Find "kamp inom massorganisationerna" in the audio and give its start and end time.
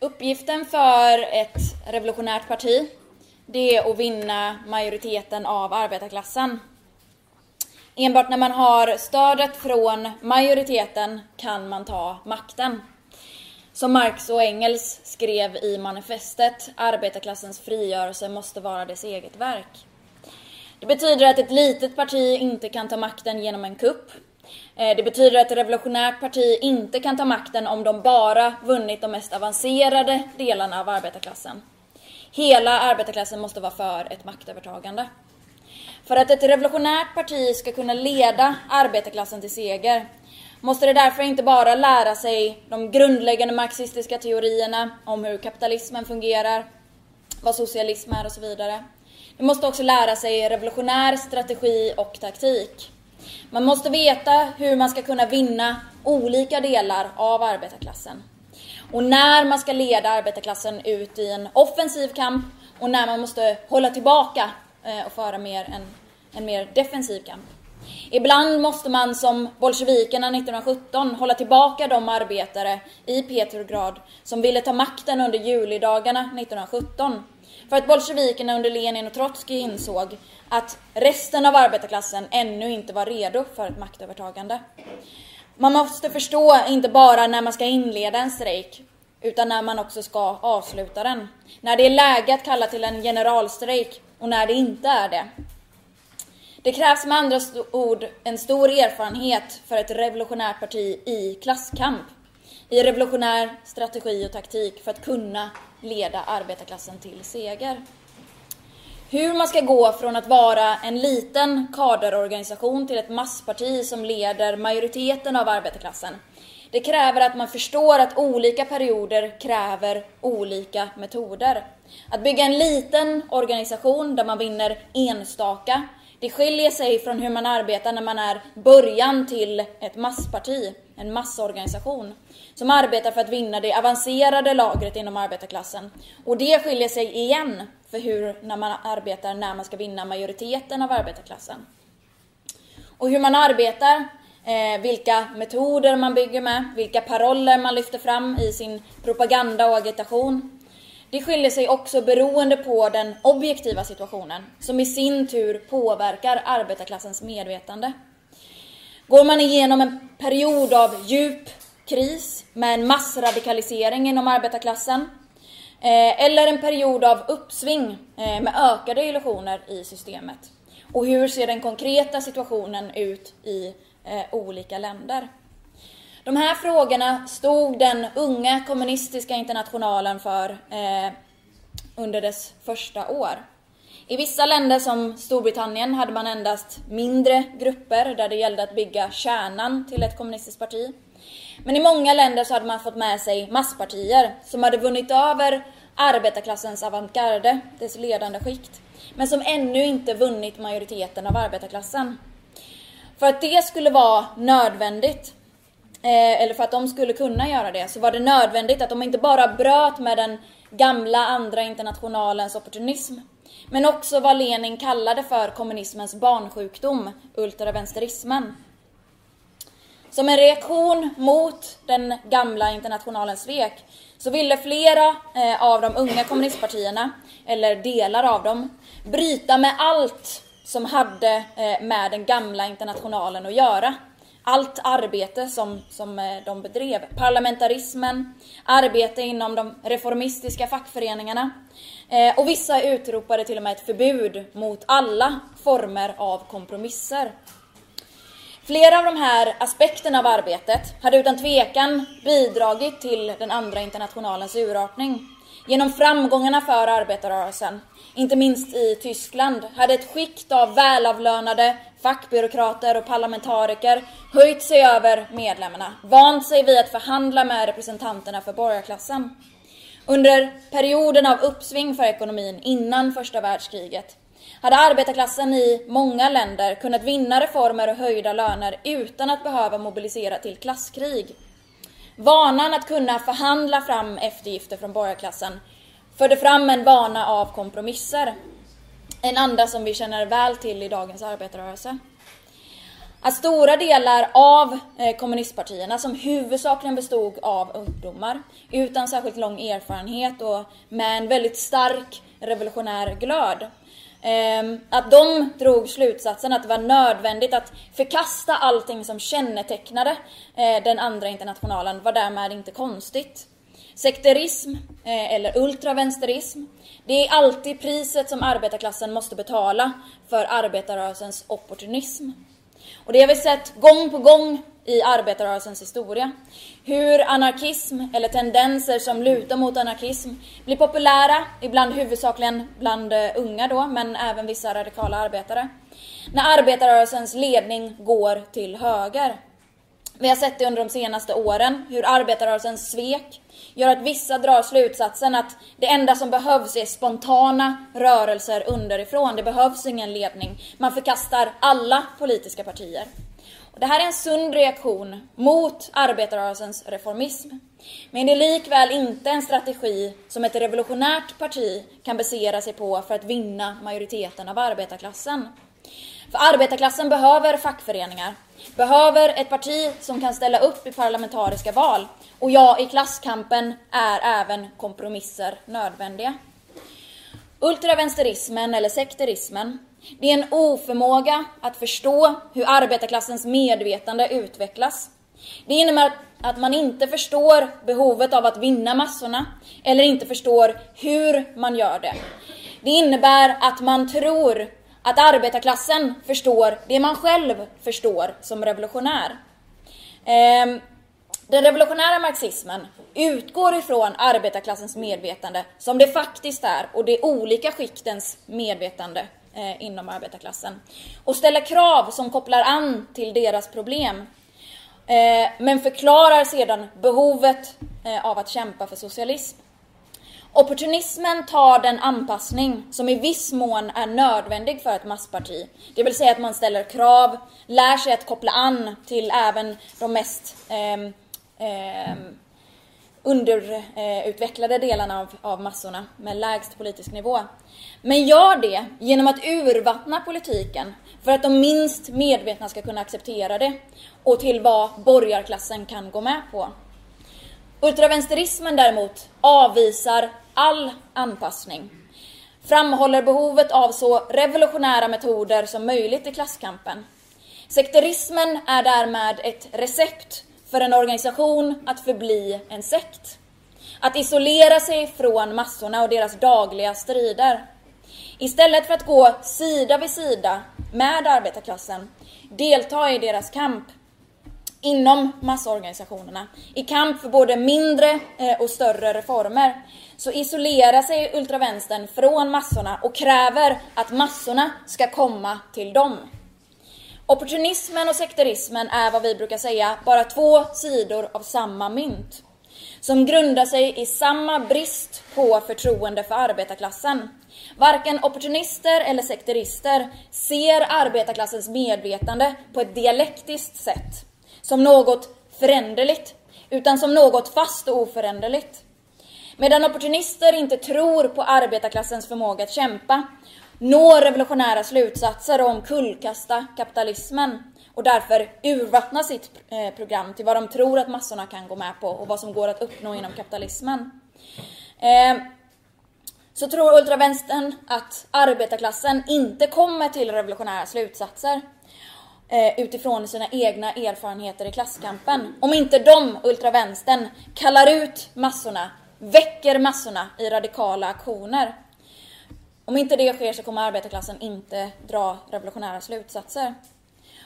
473.50-476.46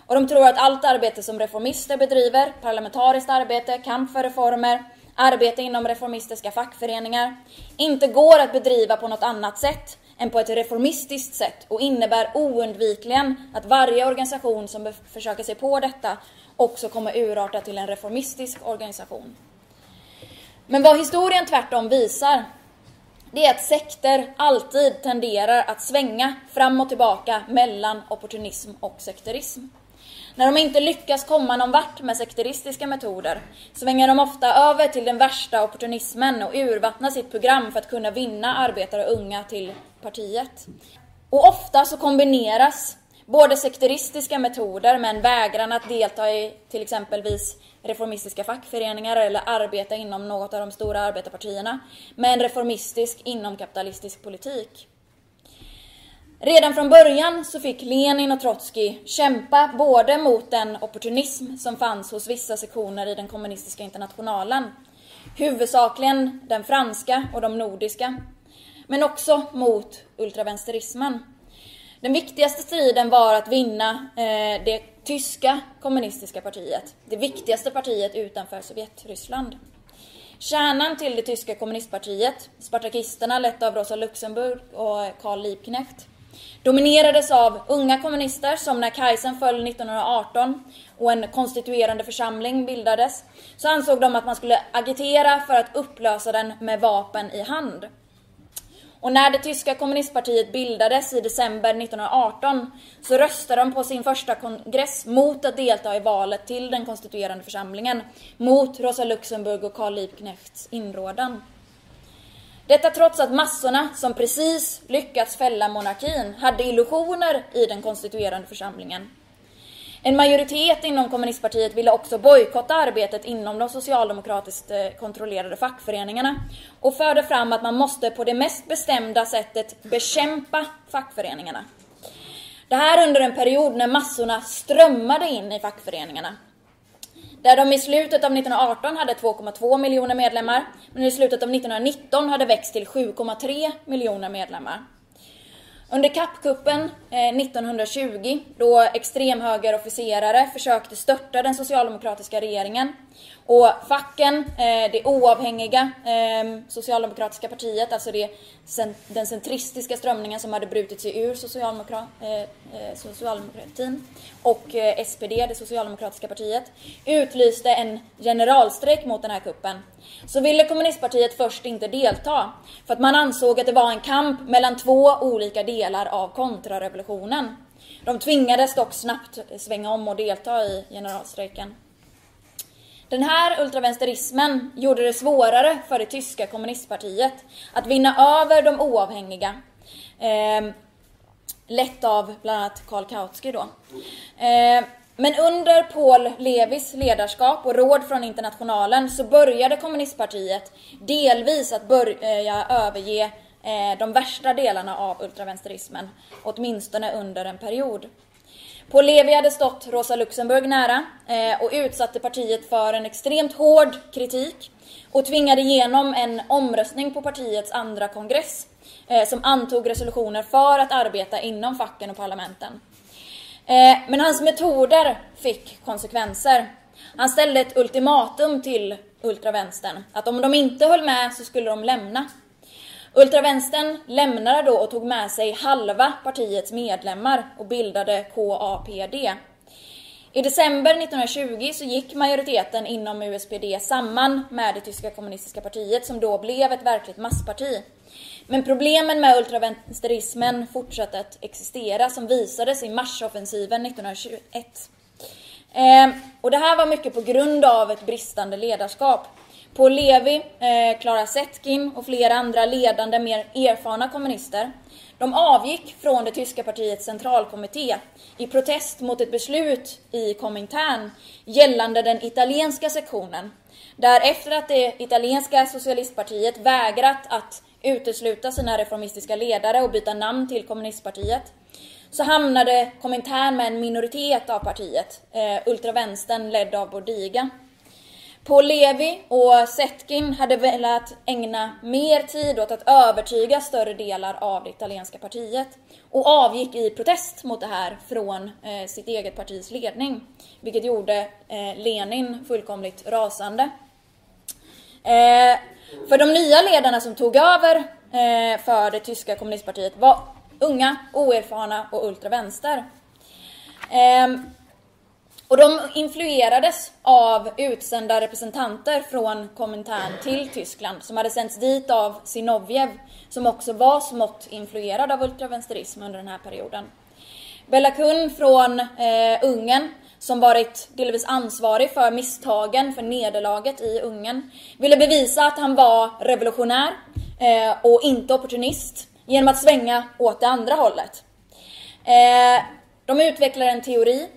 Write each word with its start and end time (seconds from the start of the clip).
Och 0.07 0.15
de 0.15 0.29
tror 0.29 0.49
att 0.49 0.59
allt 0.59 0.85
arbete 0.85 1.23
som 1.23 1.39
reformister 1.39 1.97
bedriver, 1.97 2.53
parlamentariskt 2.61 3.31
arbete, 3.31 3.79
kamp 3.79 4.13
för 4.13 4.23
reformer, 4.23 4.85
arbete 5.15 5.63
inom 5.63 5.89
reformistiska 5.89 6.51
fackföreningar, 6.51 7.37
inte 7.77 8.07
går 8.07 8.39
att 8.39 8.53
bedriva 8.53 8.97
på 8.97 9.09
något 9.09 9.23
annat 9.23 9.59
sätt 9.59 9.99
än 10.19 10.31
på 10.31 10.41
ett 10.41 10.51
reformistiskt 10.51 11.35
sätt 11.35 11.67
och 11.69 11.81
innebär 11.81 12.31
oundvikligen 12.35 13.51
att 13.55 13.65
varje 13.65 14.07
organisation 14.07 14.69
som 14.69 14.93
försöker 15.13 15.45
sig 15.45 15.55
på 15.55 15.81
detta 15.81 16.17
också 16.57 16.89
kommer 16.89 17.17
urarta 17.17 17.61
till 17.61 17.79
en 17.79 17.87
reformistisk 17.87 18.59
organisation. 18.67 19.37
Men 20.67 20.83
vad 20.83 20.99
historien 20.99 21.47
tvärtom 21.47 21.89
visar 21.89 22.45
det 23.33 23.47
är 23.47 23.51
att 23.51 23.65
sekter 23.65 24.35
alltid 24.37 25.03
tenderar 25.03 25.65
att 25.67 25.83
svänga 25.83 26.35
fram 26.53 26.81
och 26.81 26.89
tillbaka 26.89 27.43
mellan 27.49 28.03
opportunism 28.09 28.71
och 28.81 28.95
sekterism. 28.99 29.61
När 30.35 30.47
de 30.47 30.57
inte 30.61 30.81
lyckas 30.81 31.25
komma 31.25 31.57
någon 31.57 31.71
vart 31.71 32.03
med 32.03 32.17
sekteristiska 32.17 32.87
metoder 32.87 33.41
svänger 33.75 34.09
de 34.09 34.19
ofta 34.19 34.55
över 34.55 34.89
till 34.89 35.05
den 35.05 35.19
värsta 35.19 35.65
opportunismen 35.65 36.43
och 36.43 36.55
urvattnar 36.55 37.11
sitt 37.11 37.31
program 37.31 37.73
för 37.73 37.79
att 37.79 37.91
kunna 37.91 38.11
vinna 38.11 38.57
arbetare 38.57 39.05
och 39.05 39.13
unga 39.13 39.45
till 39.45 39.73
partiet. 40.03 40.67
Och 41.31 41.49
ofta 41.49 41.85
så 41.85 41.97
kombineras 41.97 42.97
Både 43.33 43.57
sekteristiska 43.57 44.39
metoder 44.39 44.99
med 44.99 45.17
en 45.17 45.23
vägran 45.23 45.73
att 45.73 45.89
delta 45.89 46.31
i 46.31 46.55
till 46.69 46.83
exempelvis 46.83 47.57
reformistiska 47.83 48.45
fackföreningar 48.45 49.17
eller 49.17 49.43
arbeta 49.47 49.95
inom 49.95 50.29
något 50.29 50.55
av 50.55 50.61
de 50.61 50.71
stora 50.71 51.01
arbetarpartierna, 51.01 51.79
med 52.15 52.33
en 52.33 52.41
reformistisk 52.41 53.21
inomkapitalistisk 53.25 54.23
politik. 54.23 54.89
Redan 56.41 56.75
från 56.75 56.89
början 56.89 57.45
så 57.45 57.61
fick 57.61 57.83
Lenin 57.83 58.33
och 58.33 58.41
Trotskij 58.41 59.03
kämpa 59.05 59.71
både 59.79 60.19
mot 60.19 60.51
den 60.51 60.77
opportunism 60.81 61.57
som 61.57 61.77
fanns 61.77 62.11
hos 62.11 62.29
vissa 62.29 62.57
sektioner 62.57 63.07
i 63.07 63.15
den 63.15 63.29
kommunistiska 63.29 63.83
internationalen, 63.83 64.65
huvudsakligen 65.37 66.41
den 66.49 66.65
franska 66.65 67.29
och 67.35 67.41
de 67.41 67.59
nordiska, 67.59 68.17
men 68.87 69.03
också 69.03 69.43
mot 69.53 70.03
ultravänsterismen. 70.17 71.32
Den 72.03 72.13
viktigaste 72.13 72.63
striden 72.63 73.11
var 73.11 73.35
att 73.35 73.49
vinna 73.49 73.91
eh, 74.17 74.65
det 74.65 74.83
tyska 75.05 75.61
kommunistiska 75.81 76.41
partiet, 76.41 76.95
det 77.07 77.17
viktigaste 77.17 77.71
partiet 77.71 78.15
utanför 78.15 78.61
Sovjetryssland. 78.61 79.59
Kärnan 80.39 80.97
till 80.97 81.17
det 81.17 81.23
tyska 81.23 81.55
kommunistpartiet, 81.55 82.51
spartakisterna 82.59 83.39
lett 83.39 83.63
av 83.63 83.75
Rosa 83.75 83.97
Luxemburg 83.97 84.59
och 84.73 85.23
Karl 85.23 85.43
Liebknecht, 85.43 86.07
dominerades 86.63 87.31
av 87.31 87.61
unga 87.69 88.03
kommunister 88.03 88.57
som 88.57 88.81
när 88.81 88.91
Kaisen 88.91 89.39
föll 89.39 89.67
1918 89.69 90.65
och 90.99 91.13
en 91.13 91.29
konstituerande 91.29 92.05
församling 92.05 92.67
bildades, 92.67 93.25
så 93.57 93.69
ansåg 93.69 94.01
de 94.01 94.17
att 94.17 94.27
man 94.27 94.37
skulle 94.37 94.61
agitera 94.73 95.41
för 95.41 95.55
att 95.55 95.77
upplösa 95.77 96.33
den 96.33 96.53
med 96.61 96.81
vapen 96.81 97.31
i 97.31 97.43
hand. 97.43 97.87
Och 99.03 99.13
när 99.13 99.31
det 99.31 99.39
tyska 99.39 99.75
kommunistpartiet 99.75 100.53
bildades 100.53 101.13
i 101.13 101.21
december 101.21 101.71
1918 101.71 102.71
så 103.03 103.19
röstade 103.19 103.63
de 103.63 103.73
på 103.73 103.85
sin 103.85 104.03
första 104.03 104.35
kongress 104.35 105.07
mot 105.07 105.45
att 105.45 105.57
delta 105.57 105.97
i 105.97 106.01
valet 106.01 106.47
till 106.47 106.71
den 106.71 106.87
konstituerande 106.87 107.45
församlingen, 107.45 108.01
mot 108.37 108.81
Rosa 108.81 109.05
Luxemburg 109.05 109.65
och 109.65 109.75
Karl 109.75 109.95
Liebknechts 109.95 110.69
inrådan. 110.71 111.43
Detta 112.67 112.91
trots 112.91 113.21
att 113.21 113.35
massorna, 113.35 113.89
som 113.95 114.15
precis 114.15 114.83
lyckats 114.87 115.37
fälla 115.37 115.69
monarkin, 115.69 116.35
hade 116.35 116.65
illusioner 116.65 117.45
i 117.53 117.67
den 117.67 117.83
konstituerande 117.83 118.47
församlingen. 118.47 119.11
En 120.05 120.17
majoritet 120.17 120.85
inom 120.85 121.09
kommunistpartiet 121.09 121.75
ville 121.75 121.91
också 121.91 122.19
bojkotta 122.19 122.75
arbetet 122.75 123.25
inom 123.25 123.59
de 123.59 123.69
socialdemokratiskt 123.69 124.71
eh, 124.71 124.99
kontrollerade 125.01 125.57
fackföreningarna 125.57 126.37
och 126.81 126.97
förde 126.97 127.23
fram 127.23 127.53
att 127.53 127.63
man 127.63 127.75
måste 127.75 128.11
på 128.11 128.25
det 128.25 128.35
mest 128.35 128.69
bestämda 128.69 129.27
sättet 129.27 129.83
bekämpa 129.83 130.67
fackföreningarna. 130.89 131.65
Det 132.69 132.77
här 132.77 133.09
under 133.09 133.21
en 133.21 133.35
period 133.35 133.77
när 133.77 133.87
massorna 133.87 134.41
strömmade 134.41 135.29
in 135.29 135.53
i 135.53 135.61
fackföreningarna. 135.61 136.37
Där 137.43 137.57
de 137.57 137.73
i 137.73 137.79
slutet 137.79 138.25
av 138.25 138.33
1918 138.33 138.97
hade 138.97 139.13
2,2 139.13 139.79
miljoner 139.79 140.15
medlemmar, 140.15 140.65
men 140.93 141.03
i 141.03 141.11
slutet 141.11 141.43
av 141.43 141.51
1919 141.51 142.29
hade 142.29 142.45
växt 142.45 142.73
till 142.73 142.87
7,3 142.87 143.71
miljoner 143.85 144.29
medlemmar. 144.29 144.85
Under 145.95 146.09
kappkuppen 146.09 146.81
eh, 147.11 147.37
1920, 147.37 148.41
då 148.57 148.81
extremhögerofficerare 148.81 150.51
försökte 150.53 150.97
störta 150.97 151.43
den 151.43 151.55
socialdemokratiska 151.55 152.41
regeringen 152.41 152.93
och 153.47 153.69
facken, 153.89 154.39
eh, 154.39 154.93
det 154.93 155.05
oavhängiga 155.05 155.91
eh, 156.05 156.61
socialdemokratiska 156.69 157.49
partiet, 157.49 157.93
alltså 157.93 158.13
det, 158.13 158.31
den 159.09 159.27
centristiska 159.27 159.97
strömningen 159.97 160.41
som 160.41 160.53
hade 160.53 160.67
brutit 160.67 161.01
sig 161.01 161.19
ur 161.19 161.35
socialdemokratin 162.95 164.09
och 164.43 164.75
SPD, 165.07 165.33
det 165.49 165.55
socialdemokratiska 165.59 166.29
partiet, 166.29 166.73
utlyste 167.07 167.71
en 167.71 167.99
generalstrejk 168.19 169.05
mot 169.07 169.23
den 169.23 169.31
här 169.31 169.41
kuppen. 169.41 169.77
Så 170.27 170.41
ville 170.41 170.69
kommunistpartiet 170.69 171.37
först 171.37 171.67
inte 171.67 171.89
delta, 171.89 172.53
för 172.87 172.95
att 172.95 173.01
man 173.01 173.15
ansåg 173.15 173.61
att 173.61 173.67
det 173.67 173.73
var 173.73 173.91
en 173.91 174.01
kamp 174.01 174.41
mellan 174.49 174.77
två 174.77 175.13
olika 175.21 175.63
delar 175.63 176.07
av 176.07 176.29
kontrarevolutionen. 176.29 177.57
De 178.05 178.19
tvingades 178.19 178.75
dock 178.75 178.93
snabbt 178.93 179.39
svänga 179.59 179.91
om 179.91 180.09
och 180.09 180.17
delta 180.17 180.65
i 180.65 180.85
generalstrejken. 180.91 181.75
Den 183.09 183.23
här 183.23 183.61
ultravänsterismen 183.61 184.73
gjorde 184.77 185.03
det 185.03 185.13
svårare 185.13 185.79
för 185.89 185.99
det 185.99 186.07
tyska 186.07 186.47
kommunistpartiet 186.47 187.35
att 187.73 187.87
vinna 187.87 188.41
över 188.41 188.63
de 188.63 188.81
oavhängiga. 188.81 189.55
Eh, 190.19 190.73
lett 191.67 192.05
av 192.05 192.35
bland 192.43 192.59
annat 192.59 192.83
Karl 192.87 193.05
Kautsky 193.05 193.53
då. 193.53 193.67
Eh, 194.45 194.85
men 195.23 195.35
under 195.35 195.83
Paul 195.83 196.31
Levis 196.39 196.95
ledarskap 196.95 197.67
och 197.67 197.75
råd 197.75 198.05
från 198.05 198.25
Internationalen 198.25 199.11
så 199.11 199.25
började 199.25 199.77
kommunistpartiet 199.77 200.73
delvis 201.01 201.73
att 201.73 201.89
börja 201.89 202.67
överge 202.71 203.31
eh, 203.63 203.99
de 203.99 204.13
värsta 204.13 204.55
delarna 204.55 204.97
av 204.97 205.23
ultravänsterismen, 205.23 206.09
åtminstone 206.43 207.13
under 207.13 207.45
en 207.45 207.59
period. 207.59 208.07
Paul 208.91 209.07
Levi 209.07 209.35
hade 209.35 209.51
stått 209.51 209.89
Rosa 209.91 210.17
Luxemburg 210.17 210.69
nära 210.69 211.05
eh, 211.27 211.63
och 211.63 211.71
utsatte 211.73 212.21
partiet 212.21 212.69
för 212.69 212.95
en 212.95 213.07
extremt 213.07 213.53
hård 213.53 213.97
kritik 214.13 214.71
och 215.13 215.25
tvingade 215.25 215.61
igenom 215.61 216.15
en 216.15 216.43
omröstning 216.49 217.15
på 217.15 217.23
partiets 217.23 217.73
andra 217.73 218.09
kongress 218.09 218.67
eh, 219.09 219.29
som 219.29 219.41
antog 219.45 219.91
resolutioner 219.91 220.43
för 220.43 220.79
att 220.79 220.93
arbeta 220.93 221.41
inom 221.41 221.75
facken 221.75 222.11
och 222.11 222.17
parlamenten. 222.17 222.81
Eh, 223.67 223.99
men 224.09 224.21
hans 224.21 224.41
metoder 224.41 225.19
fick 225.37 225.85
konsekvenser. 225.85 226.67
Han 227.17 227.29
ställde 227.29 227.61
ett 227.61 227.77
ultimatum 227.77 228.63
till 228.63 228.97
ultravänstern, 229.23 230.05
att 230.13 230.29
om 230.29 230.41
de 230.41 230.55
inte 230.55 230.87
höll 230.87 231.05
med 231.05 231.35
så 231.35 231.45
skulle 231.45 231.71
de 231.71 231.85
lämna. 231.85 232.27
Ultravänstern 233.15 233.99
lämnade 234.07 234.63
då 234.63 234.79
och 234.79 234.91
tog 234.91 235.05
med 235.05 235.31
sig 235.31 235.53
halva 235.53 236.13
partiets 236.25 236.73
medlemmar 236.73 237.55
och 237.59 237.67
bildade 237.67 238.25
KAPD. 238.35 239.15
I 240.33 240.43
december 240.43 240.91
1920 240.91 241.71
så 241.75 241.85
gick 241.85 242.15
majoriteten 242.15 242.87
inom 242.87 243.23
USPD 243.23 243.65
samman 243.81 244.43
med 244.51 244.75
det 244.75 244.81
tyska 244.81 245.11
kommunistiska 245.11 245.61
partiet 245.61 246.07
som 246.07 246.21
då 246.21 246.39
blev 246.39 246.73
ett 246.73 246.87
verkligt 246.87 247.17
massparti. 247.17 247.83
Men 248.47 248.65
problemen 248.65 249.21
med 249.21 249.37
ultravänsterismen 249.37 250.67
fortsatte 250.73 251.21
att 251.21 251.39
existera 251.41 252.11
som 252.11 252.27
visades 252.27 252.83
i 252.83 252.89
marsoffensiven 252.89 253.87
1921. 253.87 254.91
Eh, 255.75 256.11
och 256.41 256.51
det 256.51 256.57
här 256.57 256.77
var 256.77 256.87
mycket 256.87 257.15
på 257.15 257.21
grund 257.21 257.65
av 257.65 257.91
ett 257.91 258.07
bristande 258.07 258.57
ledarskap. 258.57 259.27
Paul 259.75 259.93
Levi, 259.93 260.35
eh, 260.37 261.01
Clara 261.01 261.27
Zetkin 261.27 261.93
och 261.97 262.05
flera 262.05 262.35
andra 262.35 262.67
ledande, 262.67 263.19
mer 263.19 263.39
erfarna 263.55 264.09
kommunister, 264.09 264.73
de 265.19 265.35
avgick 265.35 265.97
från 266.01 266.25
det 266.25 266.31
tyska 266.31 266.63
partiets 266.63 267.05
centralkommitté 267.05 267.97
i 268.39 268.47
protest 268.47 269.01
mot 269.01 269.21
ett 269.21 269.31
beslut 269.31 270.01
i 270.13 270.35
Komintern 270.35 271.11
gällande 271.45 272.03
den 272.03 272.25
italienska 272.25 272.91
sektionen. 272.91 273.53
Där 273.97 274.21
efter 274.31 274.51
att 274.51 274.69
det 274.69 274.95
italienska 274.99 275.67
socialistpartiet 275.67 276.59
vägrat 276.59 277.27
att 277.29 277.63
utesluta 277.83 278.53
sina 278.53 278.79
reformistiska 278.79 279.37
ledare 279.37 279.83
och 279.83 279.91
byta 279.91 280.15
namn 280.15 280.49
till 280.49 280.67
kommunistpartiet, 280.67 281.53
så 282.11 282.23
hamnade 282.23 282.93
Komintern 283.03 283.57
med 283.57 283.67
en 283.67 283.81
minoritet 283.81 284.51
av 284.51 284.59
partiet, 284.59 285.21
eh, 285.33 285.73
ultravänstern 285.73 286.51
ledd 286.51 286.75
av 286.75 286.91
Bordiga. 286.91 287.51
Paul 288.45 288.67
Levi 288.67 289.21
och 289.29 289.69
Setkin 289.69 290.33
hade 290.33 290.57
velat 290.57 291.17
ägna 291.27 291.73
mer 291.83 292.23
tid 292.23 292.61
åt 292.61 292.71
att 292.71 292.89
övertyga 292.89 293.61
större 293.61 293.95
delar 293.95 294.39
av 294.41 294.65
det 294.65 294.71
italienska 294.71 295.19
partiet 295.19 295.69
och 296.11 296.27
avgick 296.27 296.75
i 296.75 296.91
protest 296.91 297.45
mot 297.45 297.61
det 297.61 297.67
här 297.67 297.99
från 298.09 298.51
eh, 298.63 298.87
sitt 298.87 299.09
eget 299.09 299.37
partis 299.37 299.71
ledning, 299.71 300.21
vilket 300.61 300.85
gjorde 300.85 301.17
eh, 301.49 301.77
Lenin 301.77 302.45
fullkomligt 302.49 303.07
rasande. 303.07 303.71
Eh, 305.05 305.59
för 306.09 306.19
de 306.19 306.27
nya 306.27 306.63
ledarna 306.63 307.01
som 307.01 307.15
tog 307.15 307.37
över 307.37 307.77
eh, 307.77 308.61
för 308.65 308.91
det 308.91 309.01
tyska 309.01 309.37
kommunistpartiet 309.37 309.93
var 309.99 310.19
unga, 310.59 310.97
oerfarna 311.13 311.87
och 311.93 312.07
ultravänster. 312.07 312.85
Eh, 313.91 314.29
och 315.49 315.57
de 315.57 315.81
influerades 315.95 316.93
av 317.03 317.49
utsända 317.57 318.21
representanter 318.21 319.01
från 319.01 319.49
Komintern 319.57 320.13
till 320.23 320.49
Tyskland 320.49 321.03
som 321.03 321.17
hade 321.17 321.31
sänts 321.31 321.57
dit 321.57 321.91
av 321.91 322.15
Zinovjev 322.25 322.89
som 323.29 323.47
också 323.47 323.73
var 323.73 324.01
smått 324.01 324.47
influerad 324.51 325.13
av 325.13 325.23
ultravänsterism 325.23 326.03
under 326.03 326.19
den 326.19 326.29
här 326.29 326.39
perioden. 326.39 326.85
Bella 327.67 327.91
Kun 327.91 328.31
från 328.31 328.81
eh, 328.81 329.39
Ungern 329.43 329.89
som 330.23 330.41
varit 330.41 330.89
delvis 330.95 331.25
ansvarig 331.25 331.91
för 331.91 332.11
misstagen, 332.11 332.93
för 332.93 333.03
nederlaget 333.03 333.81
i 333.81 334.01
Ungern, 334.01 334.51
ville 334.79 334.97
bevisa 334.97 335.47
att 335.47 335.59
han 335.59 335.75
var 335.75 336.11
revolutionär 336.21 336.93
eh, 337.41 337.77
och 337.83 338.01
inte 338.03 338.35
opportunist 338.35 339.09
genom 339.27 339.49
att 339.49 339.63
svänga 339.63 340.05
åt 340.19 340.41
det 340.41 340.47
andra 340.47 340.75
hållet. 340.75 341.25
Eh, 342.05 342.65
De 343.07 343.21
utvecklade 343.21 343.71
en 343.71 343.83
teori, 343.83 344.29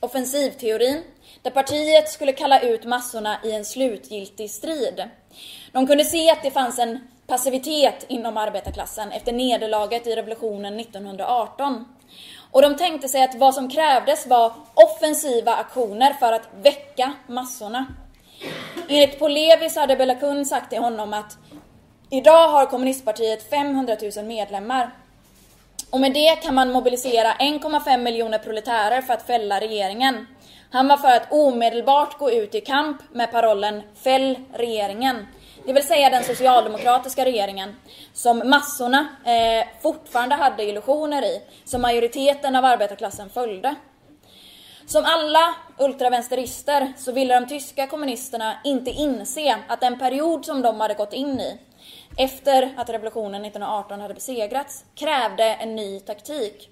offensivteorin, 0.00 1.02
där 1.42 1.50
partiet 1.50 2.08
skulle 2.08 2.32
kalla 2.32 2.60
ut 2.60 2.84
massorna 2.84 3.38
i 3.44 3.52
en 3.52 3.64
slutgiltig 3.64 4.50
strid. 4.50 5.04
De 5.72 5.86
kunde 5.86 6.04
se 6.04 6.30
att 6.30 6.42
det 6.42 6.50
fanns 6.50 6.78
en 6.78 7.08
passivitet 7.26 8.04
inom 8.08 8.36
arbetarklassen 8.36 9.12
efter 9.12 9.32
nederlaget 9.32 10.06
i 10.06 10.16
revolutionen 10.16 10.80
1918. 10.80 11.84
Och 12.54 12.62
de 12.62 12.76
tänkte 12.76 13.08
sig 13.08 13.22
att 13.22 13.34
vad 13.34 13.54
som 13.54 13.70
krävdes 13.70 14.26
var 14.26 14.52
offensiva 14.74 15.54
aktioner 15.54 16.12
för 16.12 16.32
att 16.32 16.48
väcka 16.62 17.12
massorna. 17.26 17.86
Enligt 18.88 19.18
Polevi 19.18 19.68
hade 19.76 19.96
Belakun 19.96 20.46
sagt 20.46 20.70
till 20.70 20.78
honom 20.78 21.12
att 21.12 21.38
idag 22.10 22.48
har 22.48 22.66
kommunistpartiet 22.66 23.50
500 23.50 23.96
000 24.16 24.24
medlemmar. 24.26 24.90
Och 25.90 26.00
med 26.00 26.12
det 26.12 26.36
kan 26.36 26.54
man 26.54 26.72
mobilisera 26.72 27.32
1,5 27.32 27.98
miljoner 27.98 28.38
proletärer 28.38 29.02
för 29.02 29.14
att 29.14 29.26
fälla 29.26 29.60
regeringen. 29.60 30.26
Han 30.70 30.88
var 30.88 30.96
för 30.96 31.16
att 31.16 31.32
omedelbart 31.32 32.18
gå 32.18 32.30
ut 32.30 32.54
i 32.54 32.60
kamp 32.60 33.02
med 33.12 33.32
parollen 33.32 33.82
Fäll 34.02 34.38
regeringen 34.52 35.26
det 35.66 35.72
vill 35.72 35.86
säga 35.86 36.10
den 36.10 36.24
socialdemokratiska 36.24 37.24
regeringen, 37.24 37.76
som 38.12 38.42
massorna 38.44 39.06
eh, 39.24 39.66
fortfarande 39.82 40.34
hade 40.34 40.64
illusioner 40.64 41.22
i, 41.22 41.42
som 41.64 41.82
majoriteten 41.82 42.56
av 42.56 42.64
arbetarklassen 42.64 43.30
följde. 43.30 43.74
Som 44.86 45.04
alla 45.04 45.54
ultravänsterister 45.78 46.92
så 46.96 47.12
ville 47.12 47.40
de 47.40 47.48
tyska 47.48 47.86
kommunisterna 47.86 48.56
inte 48.64 48.90
inse 48.90 49.58
att 49.68 49.80
den 49.80 49.98
period 49.98 50.44
som 50.44 50.62
de 50.62 50.80
hade 50.80 50.94
gått 50.94 51.12
in 51.12 51.40
i, 51.40 51.58
efter 52.16 52.74
att 52.76 52.90
revolutionen 52.90 53.44
1918 53.44 54.00
hade 54.00 54.14
besegrats, 54.14 54.84
krävde 54.94 55.44
en 55.44 55.76
ny 55.76 56.00
taktik. 56.00 56.70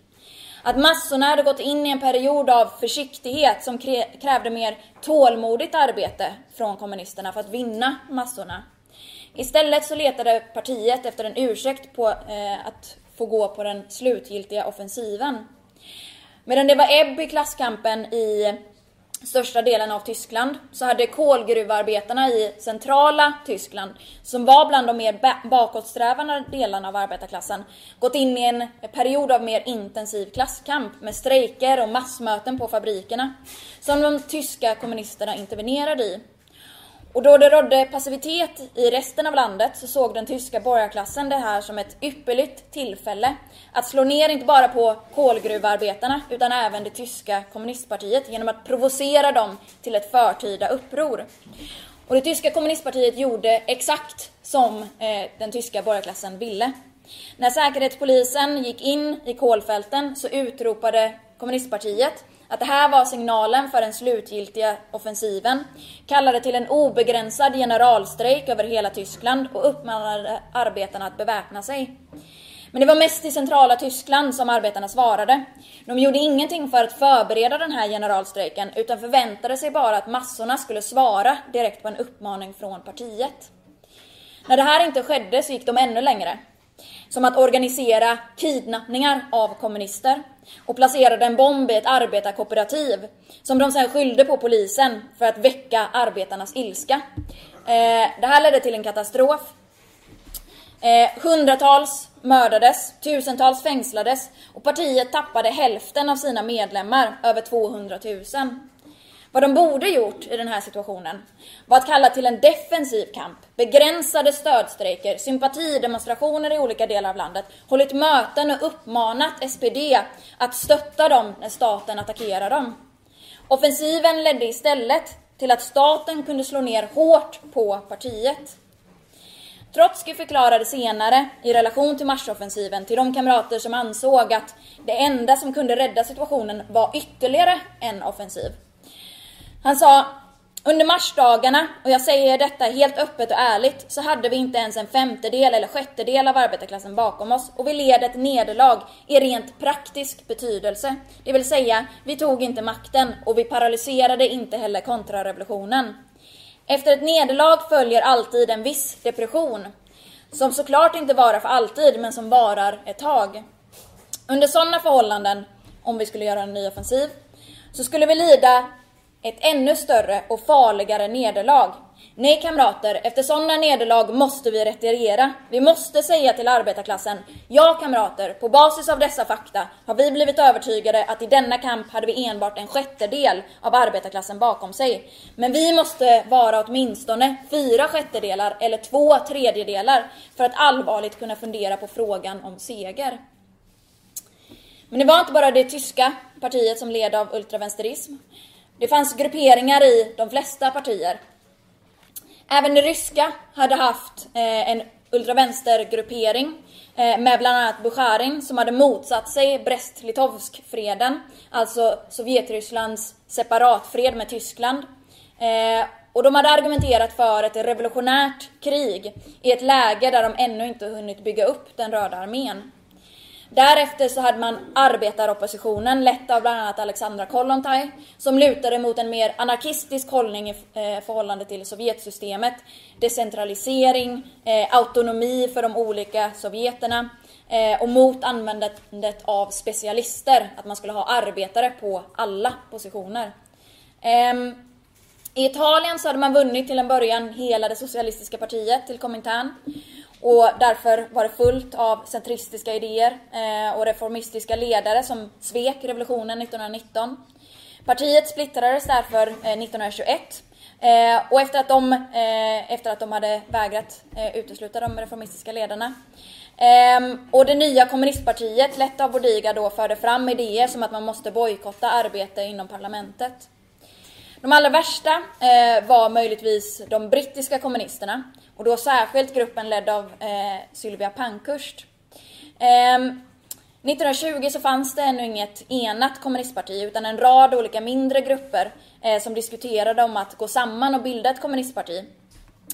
Att 0.63 0.79
massorna 0.79 1.27
hade 1.27 1.43
gått 1.43 1.61
in 1.61 1.87
i 1.87 1.91
en 1.91 2.01
period 2.01 2.51
av 2.51 2.67
försiktighet 2.81 3.65
som 3.65 3.79
krävde 4.21 4.51
mer 4.51 4.79
tålmodigt 5.01 5.75
arbete 5.75 6.33
från 6.57 6.77
kommunisterna 6.77 7.33
för 7.33 7.41
att 7.41 7.49
vinna 7.49 7.97
massorna. 8.11 8.63
Istället 9.35 9.85
så 9.85 9.95
letade 9.95 10.43
partiet 10.55 11.07
efter 11.07 11.25
en 11.25 11.37
ursäkt 11.37 11.97
på 11.97 12.09
eh, 12.09 12.67
att 12.67 12.97
få 13.17 13.27
gå 13.27 13.49
på 13.49 13.63
den 13.63 13.83
slutgiltiga 13.89 14.67
offensiven. 14.67 15.49
Medan 16.45 16.67
det 16.67 16.75
var 16.75 16.87
ebb 16.91 17.21
i 17.21 17.27
klasskampen 17.27 18.15
i 18.15 18.55
största 19.25 19.63
delen 19.63 19.91
av 19.91 20.01
Tyskland 20.01 20.59
så 20.73 20.85
hade 20.85 21.07
kolgruvarbetarna 21.07 22.29
i 22.29 22.55
centrala 22.59 23.33
Tyskland, 23.47 23.91
som 24.23 24.45
var 24.45 24.69
bland 24.69 24.87
de 24.87 24.97
mer 24.97 25.49
bakåtsträvande 25.49 26.45
delarna 26.51 26.89
av 26.89 26.97
arbetarklassen, 26.97 27.65
gått 27.99 28.15
in 28.15 28.39
i 28.39 28.45
en 28.45 28.69
period 28.93 29.33
av 29.33 29.43
mer 29.43 29.63
intensiv 29.67 30.31
klasskamp 30.31 31.01
med 31.01 31.15
strejker 31.15 31.83
och 31.83 31.89
massmöten 31.89 32.59
på 32.59 32.69
fabrikerna, 32.69 33.35
som 33.81 34.03
de 34.03 34.23
tyska 34.23 34.75
kommunisterna 34.75 35.37
intervenerade 35.37 36.03
i. 36.05 36.21
Och 37.13 37.23
då 37.23 37.39
det 37.39 37.49
rådde 37.49 37.89
passivitet 37.93 38.71
i 38.75 38.91
resten 38.91 39.27
av 39.27 39.35
landet 39.35 39.77
så 39.77 39.87
såg 39.87 40.15
den 40.15 40.27
tyska 40.27 40.61
borgarklassen 40.61 41.29
det 41.29 41.37
här 41.37 41.61
som 41.61 41.79
ett 41.79 41.97
ypperligt 42.01 42.71
tillfälle 42.71 43.37
att 43.73 43.89
slå 43.89 44.05
ner 44.05 44.29
inte 44.29 44.47
bara 44.47 44.69
på 44.69 44.97
kolgruvarbetarna 45.15 46.21
utan 46.31 46.53
även 46.53 46.85
det 46.85 46.91
tyska 46.91 47.43
kommunistpartiet 47.53 48.29
genom 48.29 48.49
att 48.49 48.65
provocera 48.65 49.33
dem 49.33 49.59
till 49.83 49.95
ett 49.95 50.11
förtida 50.11 50.69
uppror. 50.69 51.27
Och 52.09 52.15
det 52.15 52.21
tyska 52.21 52.51
kommunistpartiet 52.51 53.19
gjorde 53.19 53.63
exakt 53.67 54.31
som 54.43 54.83
eh, 54.83 55.31
den 55.39 55.51
tyska 55.51 55.83
borgarklassen 55.83 56.39
ville. 56.39 56.73
När 57.37 57.51
säkerhetspolisen 57.51 58.65
gick 58.65 58.83
in 58.83 59.21
i 59.25 59.35
kolfälten 59.35 60.17
så 60.17 60.29
utropade 60.29 61.13
kommunistpartiet 61.39 62.25
att 62.53 62.61
det 62.61 62.67
här 62.67 62.89
var 62.89 63.05
signalen 63.05 63.71
för 63.71 63.81
den 63.81 63.93
slutgiltiga 63.93 64.77
offensiven, 64.91 65.65
kallade 66.07 66.41
till 66.41 66.55
en 66.55 66.69
obegränsad 66.69 67.55
generalstrejk 67.55 68.49
över 68.49 68.65
hela 68.65 68.91
Tyskland 68.91 69.49
och 69.53 69.69
uppmanade 69.69 70.41
arbetarna 70.53 71.07
att 71.07 71.17
beväpna 71.17 71.63
sig. 71.63 71.97
Men 72.71 72.81
det 72.81 72.87
var 72.87 72.95
mest 72.95 73.25
i 73.25 73.31
centrala 73.31 73.77
Tyskland 73.77 74.35
som 74.35 74.49
arbetarna 74.49 74.89
svarade. 74.89 75.45
De 75.85 75.99
gjorde 75.99 76.19
ingenting 76.19 76.71
för 76.71 76.85
att 76.85 76.93
förbereda 76.93 77.59
den 77.59 77.73
här 77.73 77.89
generalstrejken 77.89 78.71
utan 78.77 78.99
förväntade 78.99 79.57
sig 79.57 79.71
bara 79.71 79.97
att 79.97 80.07
massorna 80.07 80.57
skulle 80.57 80.83
svara 80.83 81.39
direkt 81.53 81.83
på 81.83 81.89
en 81.89 81.97
uppmaning 81.97 82.55
från 82.55 82.83
partiet. 82.83 83.51
När 84.49 84.57
det 84.57 84.63
här 84.63 84.87
inte 84.87 85.03
skedde 85.03 85.43
så 85.43 85.53
gick 85.53 85.67
de 85.67 85.79
ännu 85.79 86.01
längre. 86.01 86.39
Som 87.13 87.25
att 87.25 87.37
organisera 87.37 88.19
kidnappningar 88.37 89.25
av 89.33 89.55
kommunister 89.55 90.23
och 90.67 90.77
placerade 90.77 91.27
en 91.27 91.37
bomb 91.37 91.71
i 91.71 91.75
ett 91.75 91.87
arbetarkooperativ 91.87 93.09
som 93.43 93.59
de 93.59 93.73
sen 93.73 93.89
skyllde 93.89 94.25
på 94.25 94.37
polisen 94.37 95.01
för 95.19 95.25
att 95.25 95.39
väcka 95.39 95.89
arbetarnas 95.93 96.57
ilska. 96.57 97.01
Eh, 97.67 98.11
det 98.21 98.27
här 98.27 98.43
ledde 98.43 98.61
till 98.61 98.75
en 98.75 98.83
katastrof. 98.83 99.41
Eh, 100.81 101.23
hundratals 101.23 102.09
mördades, 102.21 103.01
tusentals 103.01 103.63
fängslades 103.63 104.31
och 104.55 104.63
partiet 104.63 105.13
tappade 105.13 105.51
hälften 105.51 106.09
av 106.09 106.17
sina 106.17 106.43
medlemmar, 106.43 107.19
över 107.23 107.41
200 107.41 107.99
000. 108.05 108.25
Vad 109.33 109.43
de 109.43 109.55
borde 109.55 109.89
gjort 109.89 110.27
i 110.27 110.37
den 110.37 110.49
här 110.49 110.61
situationen 110.61 111.23
var 111.67 111.79
att 111.79 111.87
kalla 111.87 112.11
till 112.11 112.27
en 112.27 112.41
defensiv 112.41 113.07
kamp, 113.15 113.39
begränsade 113.57 114.33
stödstrejker, 114.33 115.19
sympatidemonstrationer 115.19 116.55
i 116.55 116.59
olika 116.59 116.87
delar 116.87 117.11
av 117.11 117.17
landet, 117.17 117.45
hållit 117.69 117.93
möten 117.93 118.51
och 118.51 118.67
uppmanat 118.67 119.51
SPD 119.51 119.77
att 120.39 120.55
stötta 120.55 121.09
dem 121.09 121.35
när 121.41 121.49
staten 121.49 121.99
attackerar 121.99 122.51
dem. 122.51 122.77
Offensiven 123.49 124.23
ledde 124.23 124.45
istället 124.45 125.39
till 125.39 125.51
att 125.51 125.63
staten 125.63 126.23
kunde 126.23 126.45
slå 126.45 126.61
ner 126.61 126.89
hårt 126.95 127.41
på 127.53 127.79
partiet. 127.89 128.57
Trotsky 129.75 130.15
förklarade 130.15 130.65
senare, 130.65 131.29
i 131.43 131.53
relation 131.53 131.97
till 131.97 132.07
marsoffensiven, 132.07 132.85
till 132.85 132.97
de 132.97 133.15
kamrater 133.15 133.59
som 133.59 133.75
ansåg 133.75 134.33
att 134.33 134.55
det 134.87 134.99
enda 134.99 135.37
som 135.37 135.55
kunde 135.55 135.77
rädda 135.77 136.05
situationen 136.05 136.63
var 136.71 136.91
ytterligare 136.97 137.61
en 137.81 138.03
offensiv. 138.03 138.53
Han 139.63 139.77
sa 139.77 140.07
under 140.65 140.87
marsdagarna, 140.87 141.69
och 141.85 141.91
jag 141.91 142.01
säger 142.01 142.39
detta 142.39 142.65
helt 142.65 142.99
öppet 142.99 143.31
och 143.31 143.39
ärligt, 143.39 143.85
så 143.89 144.01
hade 144.01 144.29
vi 144.29 144.37
inte 144.37 144.59
ens 144.59 144.77
en 144.77 144.87
femtedel 144.87 145.55
eller 145.55 145.69
sjättedel 145.69 146.29
av 146.29 146.37
arbetarklassen 146.37 146.95
bakom 146.95 147.33
oss 147.33 147.51
och 147.57 147.67
vi 147.67 147.73
led 147.73 148.03
ett 148.03 148.15
nederlag 148.15 148.83
i 149.07 149.21
rent 149.21 149.59
praktisk 149.59 150.29
betydelse. 150.29 150.97
Det 151.25 151.33
vill 151.33 151.45
säga, 151.45 151.87
vi 152.05 152.17
tog 152.17 152.43
inte 152.43 152.63
makten 152.63 153.15
och 153.27 153.39
vi 153.39 153.45
paralyserade 153.45 154.29
inte 154.29 154.57
heller 154.57 154.81
kontrarevolutionen. 154.81 155.95
Efter 156.67 156.93
ett 156.93 157.03
nederlag 157.03 157.69
följer 157.69 158.03
alltid 158.03 158.51
en 158.51 158.63
viss 158.63 159.03
depression, 159.03 159.67
som 160.33 160.53
såklart 160.53 160.97
inte 160.97 161.15
varar 161.15 161.41
för 161.41 161.49
alltid, 161.49 162.01
men 162.01 162.13
som 162.13 162.31
varar 162.31 162.83
ett 162.87 162.99
tag. 162.99 163.43
Under 164.29 164.47
sådana 164.47 164.79
förhållanden, 164.81 165.45
om 165.83 165.99
vi 165.99 166.07
skulle 166.07 166.25
göra 166.25 166.43
en 166.43 166.55
ny 166.55 166.69
offensiv, 166.69 167.09
så 167.73 167.85
skulle 167.85 168.07
vi 168.07 168.15
lida 168.15 168.65
ett 169.23 169.37
ännu 169.41 169.77
större 169.77 170.23
och 170.29 170.47
farligare 170.47 171.09
nederlag. 171.09 171.75
Nej 172.15 172.41
kamrater, 172.43 173.01
efter 173.05 173.23
sådana 173.23 173.57
nederlag 173.57 174.15
måste 174.15 174.51
vi 174.51 174.65
retirera. 174.65 175.33
Vi 175.51 175.61
måste 175.61 176.03
säga 176.03 176.33
till 176.33 176.49
arbetarklassen, 176.49 177.19
ja 177.49 177.79
kamrater, 177.81 178.33
på 178.33 178.49
basis 178.49 178.89
av 178.89 178.99
dessa 178.99 179.25
fakta 179.25 179.69
har 179.87 179.95
vi 179.95 180.11
blivit 180.11 180.39
övertygade 180.39 181.05
att 181.05 181.23
i 181.23 181.27
denna 181.27 181.59
kamp 181.59 181.93
hade 181.93 182.07
vi 182.07 182.27
enbart 182.27 182.59
en 182.59 182.67
sjättedel 182.67 183.43
av 183.61 183.75
arbetarklassen 183.75 184.39
bakom 184.39 184.73
sig. 184.73 185.11
Men 185.37 185.53
vi 185.53 185.75
måste 185.75 186.25
vara 186.29 186.65
åtminstone 186.65 187.37
fyra 187.51 187.89
sjättedelar 187.89 188.57
eller 188.61 188.77
två 188.79 189.19
tredjedelar 189.19 190.11
för 190.37 190.45
att 190.45 190.53
allvarligt 190.55 191.19
kunna 191.19 191.37
fundera 191.37 191.77
på 191.77 191.87
frågan 191.87 192.45
om 192.45 192.59
seger. 192.59 193.19
Men 194.89 194.99
det 194.99 195.05
var 195.05 195.21
inte 195.21 195.33
bara 195.33 195.51
det 195.51 195.65
tyska 195.65 196.13
partiet 196.41 196.79
som 196.79 196.91
led 196.91 197.15
av 197.15 197.35
ultravänsterism. 197.35 198.15
Det 198.83 198.89
fanns 198.89 199.17
grupperingar 199.17 199.85
i 199.85 200.15
de 200.17 200.31
flesta 200.31 200.71
partier. 200.71 201.21
Även 202.51 202.75
det 202.75 202.81
ryska 202.81 203.33
hade 203.55 203.75
haft 203.75 204.29
eh, 204.35 204.71
en 204.71 204.83
ultravänstergruppering 205.11 206.55
eh, 206.97 207.19
med 207.19 207.39
bland 207.39 207.57
annat 207.57 207.83
Bukharin 207.83 208.43
som 208.43 208.59
hade 208.59 208.73
motsatt 208.73 209.29
sig 209.29 209.59
Brest-Litovsk-freden, 209.59 211.21
alltså 211.51 211.99
Sovjetrysslands 212.11 213.15
separatfred 213.27 214.17
med 214.17 214.29
Tyskland. 214.29 214.79
Eh, 215.39 215.87
och 216.13 216.23
de 216.23 216.35
hade 216.35 216.49
argumenterat 216.49 217.13
för 217.13 217.43
ett 217.43 217.57
revolutionärt 217.57 218.51
krig 218.61 219.15
i 219.43 219.53
ett 219.53 219.63
läge 219.63 220.11
där 220.11 220.23
de 220.23 220.45
ännu 220.45 220.67
inte 220.67 220.87
hunnit 220.87 221.25
bygga 221.25 221.45
upp 221.45 221.77
den 221.77 221.91
röda 221.91 222.17
armén. 222.17 222.73
Därefter 223.55 224.09
så 224.09 224.21
hade 224.21 224.39
man 224.39 224.59
arbetaroppositionen 224.75 226.05
lett 226.05 226.31
av 226.31 226.43
bland 226.43 226.61
annat 226.61 226.79
Alexandra 226.79 227.27
Kollontaj 227.27 227.91
som 228.19 228.39
lutade 228.39 228.79
mot 228.79 228.99
en 228.99 229.11
mer 229.11 229.35
anarkistisk 229.39 230.11
hållning 230.11 230.51
i 230.51 230.51
eh, 230.51 231.05
förhållande 231.07 231.45
till 231.45 231.67
Sovjetsystemet. 231.67 232.55
Decentralisering, 233.01 234.23
eh, 234.45 234.77
autonomi 234.77 235.49
för 235.55 235.63
de 235.63 235.77
olika 235.77 236.31
sovjeterna 236.35 237.09
eh, 237.49 237.83
och 237.83 237.89
mot 237.89 238.25
användandet 238.25 239.23
av 239.25 239.51
specialister, 239.51 240.51
att 240.57 240.65
man 240.65 240.77
skulle 240.77 240.93
ha 240.93 241.05
arbetare 241.05 241.73
på 241.81 242.03
alla 242.17 242.53
positioner. 242.71 243.33
Ehm, 244.01 244.55
I 245.35 245.47
Italien 245.47 245.99
så 245.99 246.09
hade 246.09 246.19
man 246.19 246.35
vunnit 246.35 246.67
till 246.67 246.79
en 246.79 246.89
början 246.89 247.29
hela 247.29 247.69
det 247.69 247.77
socialistiska 247.77 248.39
partiet 248.39 248.87
till 248.87 248.99
Komintern. 248.99 249.55
Och 250.23 250.51
därför 250.61 251.09
var 251.13 251.23
det 251.23 251.29
fullt 251.29 251.75
av 251.75 252.05
centristiska 252.05 252.75
idéer 252.75 253.19
eh, 253.33 253.79
och 253.79 253.85
reformistiska 253.85 254.57
ledare 254.57 255.03
som 255.03 255.31
svek 255.41 255.77
revolutionen 255.83 256.43
1919. 256.43 257.17
Partiet 257.85 258.29
splittrades 258.29 258.85
därför 258.85 259.27
eh, 259.27 259.33
1921 259.33 260.43
eh, 260.81 261.23
och 261.31 261.41
efter 261.41 261.59
att 261.61 261.69
de, 261.69 262.07
efter 262.69 262.93
att 262.93 263.01
de 263.01 263.13
hade 263.13 263.41
vägrat 263.49 264.05
utesluta 264.35 264.81
de 264.81 264.97
reformistiska 264.97 265.53
ledarna 265.53 265.95
ehm, 266.57 267.29
och 267.31 267.47
det 267.47 267.55
nya 267.55 267.87
kommunistpartiet, 267.87 268.79
lett 268.79 269.01
av 269.01 269.11
Bodiga, 269.11 269.53
då 269.53 269.71
förde 269.71 269.97
fram 269.97 270.29
idéer 270.29 270.69
som 270.69 270.83
att 270.83 270.93
man 270.93 271.05
måste 271.05 271.31
bojkotta 271.31 271.91
arbete 271.91 272.43
inom 272.43 272.69
parlamentet. 272.69 273.49
De 274.43 274.53
allra 274.53 274.69
värsta 274.69 275.11
eh, 275.41 275.87
var 275.87 276.09
möjligtvis 276.09 276.83
de 276.89 277.09
brittiska 277.09 277.59
kommunisterna 277.59 278.23
och 278.57 278.65
då 278.65 278.77
särskilt 278.77 279.35
gruppen 279.35 279.69
ledd 279.69 279.89
av 279.89 280.05
eh, 280.05 280.61
Sylvia 280.73 281.11
Pankhurst. 281.11 281.87
Eh, 282.59 282.95
1920 283.83 284.49
så 284.51 284.61
fanns 284.61 284.95
det 284.95 285.03
ännu 285.03 285.25
inget 285.25 285.73
enat 285.73 286.21
kommunistparti 286.21 286.83
utan 286.83 287.07
en 287.07 287.19
rad 287.19 287.55
olika 287.55 287.81
mindre 287.81 288.21
grupper 288.21 288.75
eh, 289.03 289.23
som 289.23 289.35
diskuterade 289.35 290.03
om 290.03 290.17
att 290.17 290.39
gå 290.39 290.49
samman 290.49 290.95
och 290.95 291.03
bilda 291.03 291.31
ett 291.31 291.41
kommunistparti. 291.41 292.05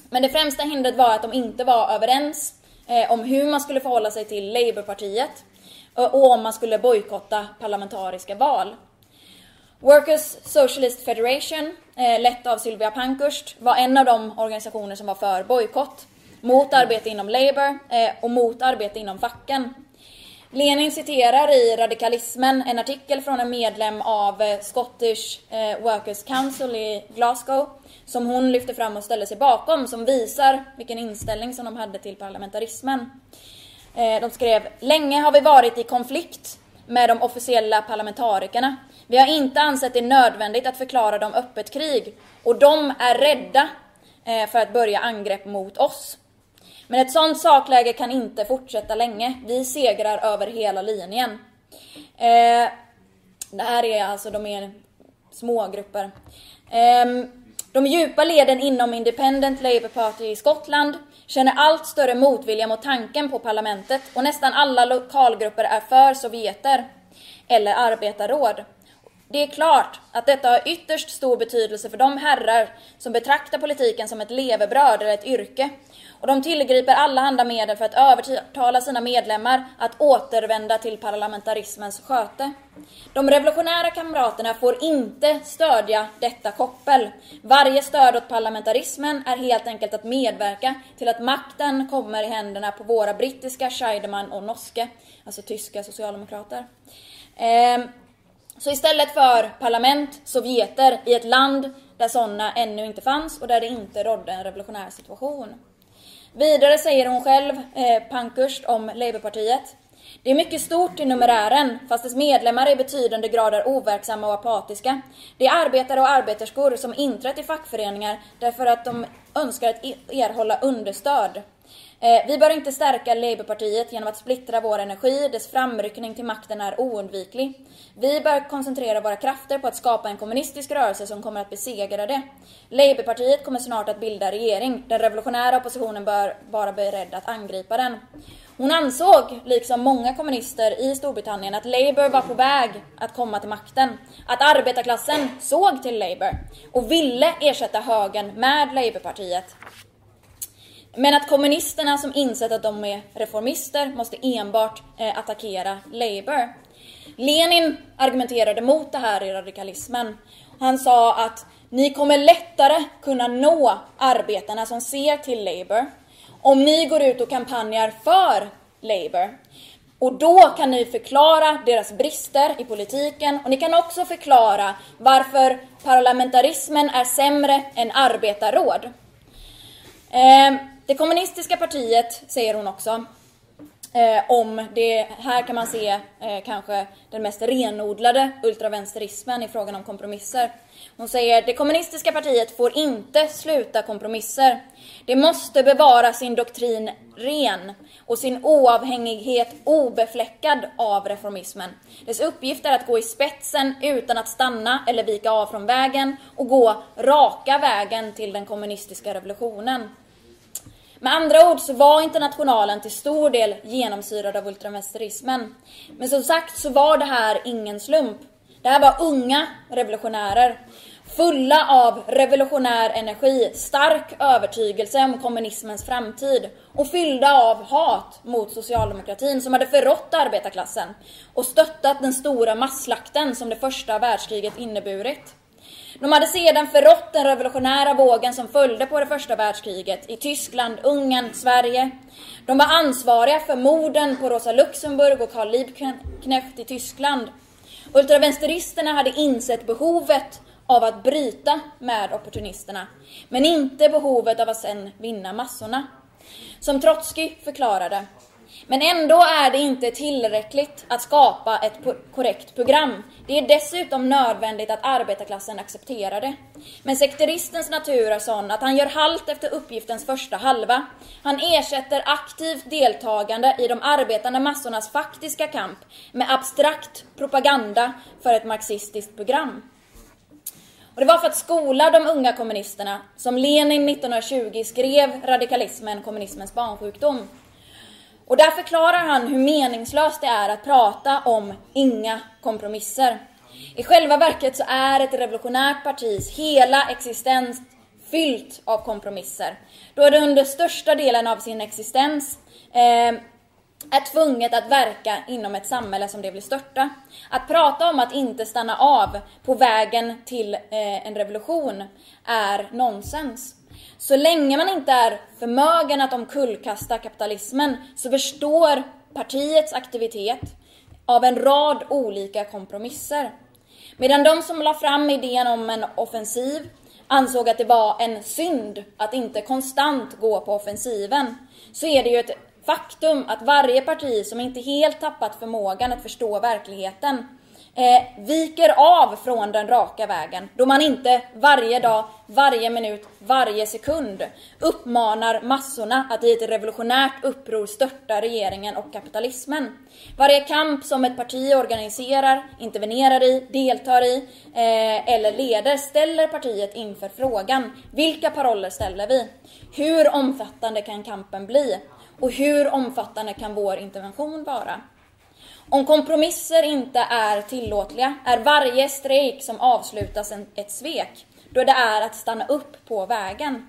Men 0.09 0.21
det 0.21 0.29
främsta 0.29 0.63
hindret 0.63 0.95
var 0.95 1.15
att 1.15 1.21
de 1.21 1.33
inte 1.33 1.63
var 1.63 1.89
överens 1.91 2.53
eh, 2.87 3.11
om 3.11 3.19
hur 3.19 3.51
man 3.51 3.61
skulle 3.61 3.79
förhålla 3.79 4.11
sig 4.11 4.25
till 4.25 4.53
Labourpartiet 4.53 5.45
eh, 5.97 6.03
och 6.03 6.31
om 6.31 6.43
man 6.43 6.53
skulle 6.53 6.79
bojkotta 6.79 7.47
parlamentariska 7.59 8.35
val. 8.35 8.75
Workers 9.81 10.37
Socialist 10.43 11.05
Federation, 11.05 11.75
eh, 11.95 12.21
lett 12.21 12.47
av 12.47 12.57
Sylvia 12.57 12.91
Pankhurst, 12.91 13.55
var 13.59 13.75
en 13.75 13.97
av 13.97 14.05
de 14.05 14.39
organisationer 14.39 14.95
som 14.95 15.07
var 15.07 15.15
för 15.15 15.43
bojkott. 15.43 16.07
Mot 16.41 16.73
arbete 16.73 17.09
inom 17.09 17.29
Labour 17.29 17.79
eh, 17.89 18.09
och 18.21 18.31
mot 18.31 18.61
arbete 18.61 18.99
inom 18.99 19.19
facken. 19.19 19.73
Lenin 20.51 20.91
citerar 20.91 21.51
i 21.51 21.75
Radikalismen 21.75 22.61
en 22.61 22.79
artikel 22.79 23.21
från 23.21 23.39
en 23.39 23.49
medlem 23.49 24.01
av 24.01 24.41
eh, 24.41 24.59
Scottish 24.59 25.39
eh, 25.49 25.79
Workers 25.81 26.23
Council 26.23 26.75
i 26.75 27.03
Glasgow 27.15 27.69
som 28.05 28.27
hon 28.27 28.51
lyfter 28.51 28.73
fram 28.73 28.97
och 28.97 29.03
ställer 29.03 29.25
sig 29.25 29.37
bakom 29.37 29.87
som 29.87 30.05
visar 30.05 30.63
vilken 30.77 30.99
inställning 30.99 31.53
som 31.53 31.65
de 31.65 31.77
hade 31.77 31.99
till 31.99 32.15
parlamentarismen. 32.15 33.11
Eh, 33.95 34.21
de 34.21 34.29
skrev 34.29 34.67
Länge 34.79 35.21
har 35.21 35.31
vi 35.31 35.39
varit 35.39 35.77
i 35.77 35.83
konflikt 35.83 36.59
med 36.87 37.09
de 37.09 37.21
officiella 37.21 37.81
parlamentarikerna. 37.81 38.75
Vi 39.11 39.17
har 39.17 39.27
inte 39.27 39.61
ansett 39.61 39.93
det 39.93 40.01
nödvändigt 40.01 40.67
att 40.67 40.77
förklara 40.77 41.17
dem 41.17 41.33
öppet 41.33 41.71
krig 41.71 42.15
och 42.43 42.59
de 42.59 42.93
är 42.99 43.15
rädda 43.15 43.69
eh, 44.25 44.49
för 44.49 44.59
att 44.59 44.73
börja 44.73 44.99
angrepp 44.99 45.45
mot 45.45 45.77
oss. 45.77 46.17
Men 46.87 46.99
ett 46.99 47.11
sådant 47.11 47.41
sakläge 47.41 47.93
kan 47.93 48.11
inte 48.11 48.45
fortsätta 48.45 48.95
länge. 48.95 49.33
Vi 49.45 49.65
segrar 49.65 50.17
över 50.33 50.47
hela 50.47 50.81
linjen. 50.81 51.29
Eh, 52.17 52.69
det 53.51 53.63
här 53.63 53.85
är 53.85 54.03
alltså, 54.03 54.31
de 54.31 54.45
är 54.45 54.71
små 55.31 55.67
grupper. 55.67 56.11
Ehm, 56.71 57.31
de 57.71 57.87
djupa 57.87 58.23
leden 58.23 58.59
inom 58.59 58.93
Independent 58.93 59.61
Labour 59.61 59.89
Party 59.89 60.25
i 60.25 60.35
Skottland 60.35 60.95
känner 61.27 61.53
allt 61.57 61.85
större 61.85 62.15
motvilja 62.15 62.67
mot 62.67 62.81
tanken 62.81 63.29
på 63.29 63.39
parlamentet 63.39 64.01
och 64.13 64.23
nästan 64.23 64.53
alla 64.53 64.85
lokalgrupper 64.85 65.63
är 65.63 65.79
för 65.79 66.13
sovjeter 66.13 66.87
eller 67.47 67.73
arbetarråd. 67.73 68.65
Det 69.31 69.43
är 69.43 69.47
klart 69.47 69.99
att 70.11 70.25
detta 70.25 70.49
har 70.49 70.61
ytterst 70.65 71.09
stor 71.09 71.37
betydelse 71.37 71.89
för 71.89 71.97
de 71.97 72.17
herrar 72.17 72.69
som 72.97 73.13
betraktar 73.13 73.57
politiken 73.57 74.07
som 74.07 74.21
ett 74.21 74.31
levebröd 74.31 75.01
eller 75.01 75.13
ett 75.13 75.25
yrke 75.25 75.69
och 76.19 76.27
de 76.27 76.41
tillgriper 76.41 76.93
allehanda 76.93 77.43
medel 77.43 77.77
för 77.77 77.85
att 77.85 77.93
övertala 77.93 78.81
sina 78.81 79.01
medlemmar 79.01 79.63
att 79.77 79.91
återvända 80.01 80.77
till 80.77 80.97
parlamentarismens 80.97 82.01
sköte. 82.01 82.51
De 83.13 83.29
revolutionära 83.29 83.91
kamraterna 83.91 84.53
får 84.53 84.83
inte 84.83 85.39
stödja 85.43 86.07
detta 86.19 86.51
koppel. 86.51 87.09
Varje 87.41 87.81
stöd 87.81 88.15
åt 88.15 88.27
parlamentarismen 88.27 89.23
är 89.27 89.37
helt 89.37 89.67
enkelt 89.67 89.93
att 89.93 90.03
medverka 90.03 90.75
till 90.97 91.07
att 91.07 91.19
makten 91.21 91.87
kommer 91.89 92.23
i 92.23 92.27
händerna 92.27 92.71
på 92.71 92.83
våra 92.83 93.13
brittiska 93.13 93.69
Scheidemann 93.69 94.31
och 94.31 94.43
Noske, 94.43 94.87
alltså 95.25 95.41
tyska 95.41 95.83
socialdemokrater. 95.83 96.65
Ehm, 97.35 97.87
så 98.59 98.71
istället 98.71 99.13
för 99.13 99.49
parlament, 99.59 100.21
sovjeter, 100.25 101.01
i 101.05 101.13
ett 101.13 101.25
land 101.25 101.73
där 101.97 102.07
sådana 102.07 102.53
ännu 102.53 102.85
inte 102.85 103.01
fanns 103.01 103.41
och 103.41 103.47
där 103.47 103.61
det 103.61 103.67
inte 103.67 104.03
rådde 104.03 104.31
en 104.31 104.43
revolutionär 104.43 104.89
situation. 104.89 105.47
Vidare 106.33 106.77
säger 106.77 107.05
hon 107.05 107.23
själv, 107.23 107.53
eh, 107.75 108.03
Pankhurst, 108.09 108.65
om 108.65 108.91
Labourpartiet. 108.95 109.75
Det 110.23 110.31
är 110.31 110.35
mycket 110.35 110.61
stort 110.61 110.99
i 110.99 111.05
numerären, 111.05 111.79
fast 111.89 112.03
dess 112.03 112.15
medlemmar 112.15 112.65
är 112.65 112.71
i 112.71 112.75
betydande 112.75 113.27
grad 113.27 113.53
är 113.53 113.67
overksamma 113.67 114.27
och 114.27 114.33
apatiska. 114.33 115.01
Det 115.37 115.47
är 115.47 115.65
arbetare 115.65 115.99
och 115.99 116.09
arbeterskor 116.09 116.75
som 116.75 116.93
inträtt 116.97 117.39
i 117.39 117.43
fackföreningar 117.43 118.19
därför 118.39 118.65
att 118.65 118.85
de 118.85 119.05
önskar 119.35 119.69
att 119.69 119.85
e-, 119.85 119.95
erhålla 120.09 120.59
understöd. 120.59 121.41
Eh, 122.01 122.27
vi 122.27 122.37
bör 122.37 122.49
inte 122.49 122.71
stärka 122.71 123.13
Labourpartiet 123.13 123.93
genom 123.93 124.09
att 124.09 124.17
splittra 124.17 124.61
vår 124.61 124.79
energi, 124.79 125.29
dess 125.31 125.51
framryckning 125.51 126.15
till 126.15 126.25
makten 126.25 126.61
är 126.61 126.81
oundviklig. 126.81 127.65
Vi 127.97 128.21
bör 128.21 128.49
koncentrera 128.49 129.01
våra 129.01 129.15
krafter 129.15 129.59
på 129.59 129.67
att 129.67 129.75
skapa 129.75 130.09
en 130.09 130.17
kommunistisk 130.17 130.71
rörelse 130.71 131.07
som 131.07 131.21
kommer 131.21 131.41
att 131.41 131.49
besegra 131.49 132.07
det. 132.07 132.21
Labourpartiet 132.69 133.43
kommer 133.45 133.59
snart 133.59 133.89
att 133.89 133.99
bilda 133.99 134.31
regering. 134.31 134.83
Den 134.87 134.99
revolutionära 134.99 135.57
oppositionen 135.57 136.05
bör 136.05 136.37
vara 136.51 136.73
beredd 136.73 137.13
att 137.13 137.29
angripa 137.29 137.77
den. 137.77 137.97
Hon 138.57 138.71
ansåg, 138.71 139.39
liksom 139.45 139.81
många 139.81 140.15
kommunister 140.15 140.81
i 140.81 140.95
Storbritannien, 140.95 141.55
att 141.55 141.65
Labour 141.65 142.09
var 142.09 142.21
på 142.21 142.33
väg 142.33 142.71
att 142.97 143.13
komma 143.13 143.39
till 143.39 143.49
makten. 143.49 143.89
Att 144.27 144.57
arbetarklassen 144.57 145.29
såg 145.39 145.83
till 145.83 145.99
Labour 145.99 146.31
och 146.71 146.91
ville 146.91 147.33
ersätta 147.41 147.79
högern 147.79 148.33
med 148.35 148.73
Labourpartiet. 148.73 149.55
Men 150.95 151.13
att 151.13 151.27
kommunisterna 151.27 151.97
som 151.97 152.11
insett 152.15 152.51
att 152.51 152.63
de 152.63 152.85
är 152.85 153.01
reformister 153.13 153.87
måste 153.87 154.17
enbart 154.21 154.81
eh, 154.97 155.17
attackera 155.17 155.77
Labour. 155.91 156.53
Lenin 157.15 157.77
argumenterade 157.97 158.61
mot 158.61 158.91
det 158.91 158.97
här 158.97 159.23
i 159.23 159.33
radikalismen. 159.33 160.17
Han 160.59 160.77
sa 160.77 161.15
att 161.15 161.45
ni 161.69 161.93
kommer 161.93 162.17
lättare 162.17 162.83
kunna 163.01 163.27
nå 163.27 163.73
arbetarna 163.97 164.65
som 164.65 164.81
ser 164.81 165.17
till 165.17 165.43
Labour 165.43 165.85
om 166.41 166.63
ni 166.63 166.85
går 166.85 167.01
ut 167.01 167.21
och 167.21 167.29
kampanjar 167.29 167.93
för 168.03 168.49
Labour. 168.81 169.37
Och 169.99 170.13
då 170.13 170.39
kan 170.57 170.71
ni 170.71 170.85
förklara 170.85 171.61
deras 171.65 171.91
brister 171.91 172.55
i 172.57 172.65
politiken 172.65 173.39
och 173.43 173.49
ni 173.49 173.57
kan 173.57 173.73
också 173.73 174.05
förklara 174.05 174.75
varför 174.97 175.59
parlamentarismen 175.83 176.89
är 176.89 177.03
sämre 177.03 177.63
än 177.75 177.91
arbetarråd. 177.91 178.89
Eh, 180.11 180.78
det 180.89 180.95
kommunistiska 180.95 181.57
partiet, 181.57 182.23
säger 182.27 182.53
hon 182.53 182.67
också, 182.67 183.05
eh, 183.93 184.23
om 184.29 184.67
det, 184.75 185.07
här 185.17 185.47
kan 185.47 185.55
man 185.55 185.67
se 185.67 185.87
eh, 186.19 186.43
kanske 186.45 186.87
den 187.09 187.21
mest 187.21 187.41
renodlade 187.41 188.31
ultravänsterismen 188.43 189.43
i 189.43 189.47
frågan 189.47 189.75
om 189.75 189.83
kompromisser. 189.83 190.51
Hon 190.97 191.07
säger 191.07 191.41
det 191.41 191.53
kommunistiska 191.53 192.11
partiet 192.11 192.57
får 192.57 192.77
inte 192.77 193.27
sluta 193.27 193.81
kompromisser. 193.81 194.63
Det 195.05 195.15
måste 195.15 195.63
bevara 195.63 196.13
sin 196.13 196.35
doktrin 196.35 196.91
ren 197.17 197.73
och 198.05 198.19
sin 198.19 198.45
oavhängighet 198.45 199.55
obefläckad 199.63 200.59
av 200.77 201.07
reformismen. 201.07 201.69
Dess 202.05 202.19
uppgift 202.19 202.65
är 202.65 202.75
att 202.75 202.87
gå 202.87 202.97
i 202.97 203.01
spetsen 203.01 203.73
utan 203.81 204.17
att 204.17 204.27
stanna 204.27 204.83
eller 204.87 205.03
vika 205.03 205.31
av 205.31 205.45
från 205.45 205.65
vägen 205.65 206.15
och 206.35 206.47
gå 206.47 206.83
raka 206.97 207.57
vägen 207.57 208.13
till 208.13 208.33
den 208.33 208.45
kommunistiska 208.45 209.13
revolutionen. 209.13 209.89
Med 211.01 211.13
andra 211.13 211.51
ord 211.51 211.59
så 211.59 211.73
var 211.73 212.01
internationalen 212.01 212.81
till 212.81 212.91
stor 212.91 213.29
del 213.29 213.55
genomsyrad 213.63 214.35
av 214.35 214.47
ultravänsterismen. 214.47 215.55
Men 215.97 216.09
som 216.09 216.23
sagt 216.23 216.57
så 216.57 216.69
var 216.69 216.97
det 216.97 217.05
här 217.05 217.41
ingen 217.45 217.79
slump. 217.79 218.17
Det 218.61 218.69
här 218.69 218.79
var 218.79 218.95
unga 218.99 219.47
revolutionärer. 219.69 220.59
Fulla 221.17 221.67
av 221.69 222.03
revolutionär 222.07 222.89
energi, 222.89 223.51
stark 223.53 224.15
övertygelse 224.19 225.03
om 225.03 225.21
kommunismens 225.21 225.85
framtid 225.85 226.49
och 226.75 226.87
fyllda 226.87 227.33
av 227.33 227.63
hat 227.63 228.19
mot 228.23 228.51
socialdemokratin 228.51 229.41
som 229.41 229.53
hade 229.53 229.67
förrått 229.67 230.13
arbetarklassen 230.13 230.89
och 231.33 231.45
stöttat 231.45 232.01
den 232.01 232.13
stora 232.13 232.55
masslakten 232.55 233.35
som 233.35 233.49
det 233.49 233.55
första 233.55 233.99
världskriget 233.99 234.57
inneburit. 234.57 235.35
De 235.99 236.11
hade 236.11 236.27
sedan 236.27 236.67
förrått 236.67 237.13
den 237.13 237.23
revolutionära 237.23 237.93
vågen 237.93 238.33
som 238.33 238.47
följde 238.47 238.85
på 238.85 238.99
det 238.99 239.05
första 239.05 239.35
världskriget 239.35 240.09
i 240.09 240.17
Tyskland, 240.17 240.77
Ungern, 240.83 241.33
Sverige. 241.33 241.89
De 242.45 242.57
var 242.57 242.65
ansvariga 242.65 243.39
för 243.39 243.55
morden 243.55 244.17
på 244.17 244.29
Rosa 244.29 244.51
Luxemburg 244.51 245.21
och 245.21 245.31
Karl 245.31 245.51
Liebknecht 245.51 246.59
i 246.59 246.65
Tyskland. 246.65 247.27
Ultravänsteristerna 247.93 248.93
hade 248.93 249.09
insett 249.09 249.67
behovet 249.67 250.41
av 250.65 250.83
att 250.83 251.03
bryta 251.03 251.59
med 251.79 252.13
opportunisterna, 252.13 252.87
men 253.29 253.45
inte 253.45 253.89
behovet 253.89 254.39
av 254.39 254.49
att 254.49 254.61
sen 254.61 254.89
vinna 254.97 255.33
massorna. 255.33 255.87
Som 256.59 256.81
Trotsky 256.81 257.31
förklarade, 257.43 258.05
men 258.69 258.81
ändå 258.81 259.15
är 259.15 259.51
det 259.51 259.57
inte 259.57 259.91
tillräckligt 259.91 260.85
att 260.87 261.01
skapa 261.01 261.57
ett 261.57 261.79
korrekt 262.15 262.55
program. 262.55 263.03
Det 263.27 263.37
är 263.37 263.47
dessutom 263.47 264.09
nödvändigt 264.09 264.71
att 264.71 264.79
arbetarklassen 264.81 265.59
accepterar 265.59 266.21
det. 266.21 266.33
Men 266.83 266.95
sekteristens 266.95 267.69
natur 267.69 268.11
är 268.11 268.19
sån 268.19 268.51
att 268.51 268.61
han 268.61 268.77
gör 268.77 268.85
halt 268.85 269.29
efter 269.29 269.53
uppgiftens 269.53 270.05
första 270.05 270.37
halva. 270.37 270.85
Han 271.23 271.39
ersätter 271.39 272.03
aktivt 272.05 272.69
deltagande 272.69 273.55
i 273.59 273.67
de 273.67 273.79
arbetande 273.81 274.39
massornas 274.39 274.91
faktiska 274.91 275.47
kamp 275.47 275.79
med 276.11 276.33
abstrakt 276.33 277.05
propaganda 277.17 277.93
för 278.23 278.33
ett 278.33 278.45
marxistiskt 278.45 279.15
program. 279.15 279.61
Och 280.95 281.01
det 281.01 281.05
var 281.05 281.17
för 281.17 281.27
att 281.27 281.37
skola 281.37 281.91
de 281.91 282.07
unga 282.07 282.33
kommunisterna 282.33 283.01
som 283.17 283.37
Lenin 283.37 283.89
1920 283.89 284.63
skrev 284.63 285.25
radikalismen 285.25 286.01
kommunismens 286.01 286.53
barnsjukdom. 286.53 287.27
Och 288.29 288.37
där 288.37 288.51
förklarar 288.51 289.07
han 289.07 289.27
hur 289.27 289.37
meningslöst 289.37 290.21
det 290.21 290.27
är 290.27 290.49
att 290.49 290.63
prata 290.63 291.19
om 291.19 291.53
inga 291.73 292.19
kompromisser. 292.41 293.17
I 293.75 293.83
själva 293.83 294.17
verket 294.17 294.55
så 294.55 294.63
är 294.67 294.99
ett 294.99 295.13
revolutionärt 295.13 295.83
partis 295.83 296.37
hela 296.37 296.89
existens 296.89 297.61
fyllt 298.11 298.61
av 298.65 298.77
kompromisser. 298.77 299.59
Då 299.93 300.01
är 300.01 300.11
det 300.11 300.19
under 300.19 300.43
största 300.43 300.95
delen 300.95 301.27
av 301.27 301.37
sin 301.37 301.61
existens 301.61 302.39
eh, 302.73 303.19
är 303.91 304.11
tvunget 304.11 304.53
att 304.53 304.71
verka 304.71 305.17
inom 305.27 305.55
ett 305.55 305.67
samhälle 305.67 306.07
som 306.07 306.21
det 306.21 306.31
vill 306.31 306.41
störta. 306.41 306.89
Att 307.29 307.47
prata 307.47 307.89
om 307.89 307.99
att 307.99 308.13
inte 308.13 308.45
stanna 308.45 308.77
av 308.77 309.19
på 309.45 309.55
vägen 309.55 310.21
till 310.25 310.53
eh, 310.53 311.07
en 311.07 311.15
revolution 311.15 311.83
är 312.25 312.69
nonsens. 312.71 313.55
Så 314.01 314.15
länge 314.15 314.57
man 314.57 314.69
inte 314.69 314.91
är 314.91 315.21
förmögen 315.39 316.01
att 316.01 316.13
omkullkasta 316.13 316.97
kapitalismen 316.97 317.77
så 317.95 318.09
består 318.09 318.83
partiets 319.13 319.73
aktivitet 319.73 320.39
av 321.05 321.23
en 321.23 321.35
rad 321.35 321.83
olika 321.89 322.45
kompromisser. 322.45 323.31
Medan 323.97 324.23
de 324.23 324.41
som 324.41 324.61
la 324.61 324.73
fram 324.73 325.09
idén 325.09 325.47
om 325.47 325.69
en 325.69 325.85
offensiv 325.95 326.69
ansåg 327.07 327.49
att 327.49 327.57
det 327.57 327.65
var 327.65 328.01
en 328.01 328.23
synd 328.23 328.83
att 328.97 329.13
inte 329.13 329.41
konstant 329.41 330.19
gå 330.19 330.41
på 330.41 330.53
offensiven, 330.53 331.35
så 331.73 331.87
är 331.87 332.03
det 332.03 332.09
ju 332.09 332.19
ett 332.19 332.37
faktum 332.65 333.25
att 333.27 333.41
varje 333.41 333.81
parti 333.81 334.25
som 334.25 334.39
inte 334.39 334.59
helt 334.61 334.99
tappat 334.99 335.35
förmågan 335.39 335.93
att 335.93 336.03
förstå 336.03 336.39
verkligheten 336.39 337.38
eh, 337.79 338.03
viker 338.17 338.69
av 338.77 339.15
från 339.15 339.51
den 339.51 339.67
raka 339.67 340.07
vägen 340.07 340.49
då 340.55 340.65
man 340.65 340.81
inte 340.81 341.21
varje 341.35 341.79
dag, 341.79 342.05
varje 342.25 342.69
minut, 342.69 343.07
varje 343.19 343.65
sekund 343.65 344.23
uppmanar 344.59 345.41
massorna 345.41 346.07
att 346.09 346.23
i 346.23 346.31
ett 346.31 346.49
revolutionärt 346.49 347.23
uppror 347.23 347.65
störta 347.65 348.21
regeringen 348.21 348.77
och 348.77 348.93
kapitalismen. 348.93 349.77
Varje 350.17 350.39
kamp 350.39 350.83
som 350.83 351.05
ett 351.05 351.17
parti 351.17 351.53
organiserar, 351.55 352.43
intervenerar 352.59 353.23
i, 353.23 353.47
deltar 353.49 354.01
i 354.01 354.15
eh, 354.53 355.13
eller 355.13 355.31
leder 355.31 355.77
ställer 355.77 356.27
partiet 356.27 356.75
inför 356.75 357.09
frågan 357.09 357.71
vilka 357.91 358.29
paroller 358.29 358.69
ställer 358.69 359.07
vi? 359.07 359.27
Hur 359.75 360.15
omfattande 360.15 360.81
kan 360.81 361.03
kampen 361.03 361.45
bli? 361.45 361.79
Och 362.19 362.31
hur 362.31 362.73
omfattande 362.73 363.33
kan 363.33 363.55
vår 363.55 363.77
intervention 363.77 364.43
vara? 364.43 364.81
Om 365.71 365.85
kompromisser 365.85 366.63
inte 366.63 366.99
är 366.99 367.41
tillåtliga 367.41 368.15
är 368.25 368.39
varje 368.39 368.89
strejk 368.89 369.43
som 369.43 369.59
avslutas 369.59 370.33
ett 370.55 370.71
svek, 370.71 371.25
då 371.49 371.63
det 371.63 371.71
är 371.71 372.01
att 372.01 372.15
stanna 372.15 372.45
upp 372.47 372.85
på 372.87 373.05
vägen. 373.05 373.67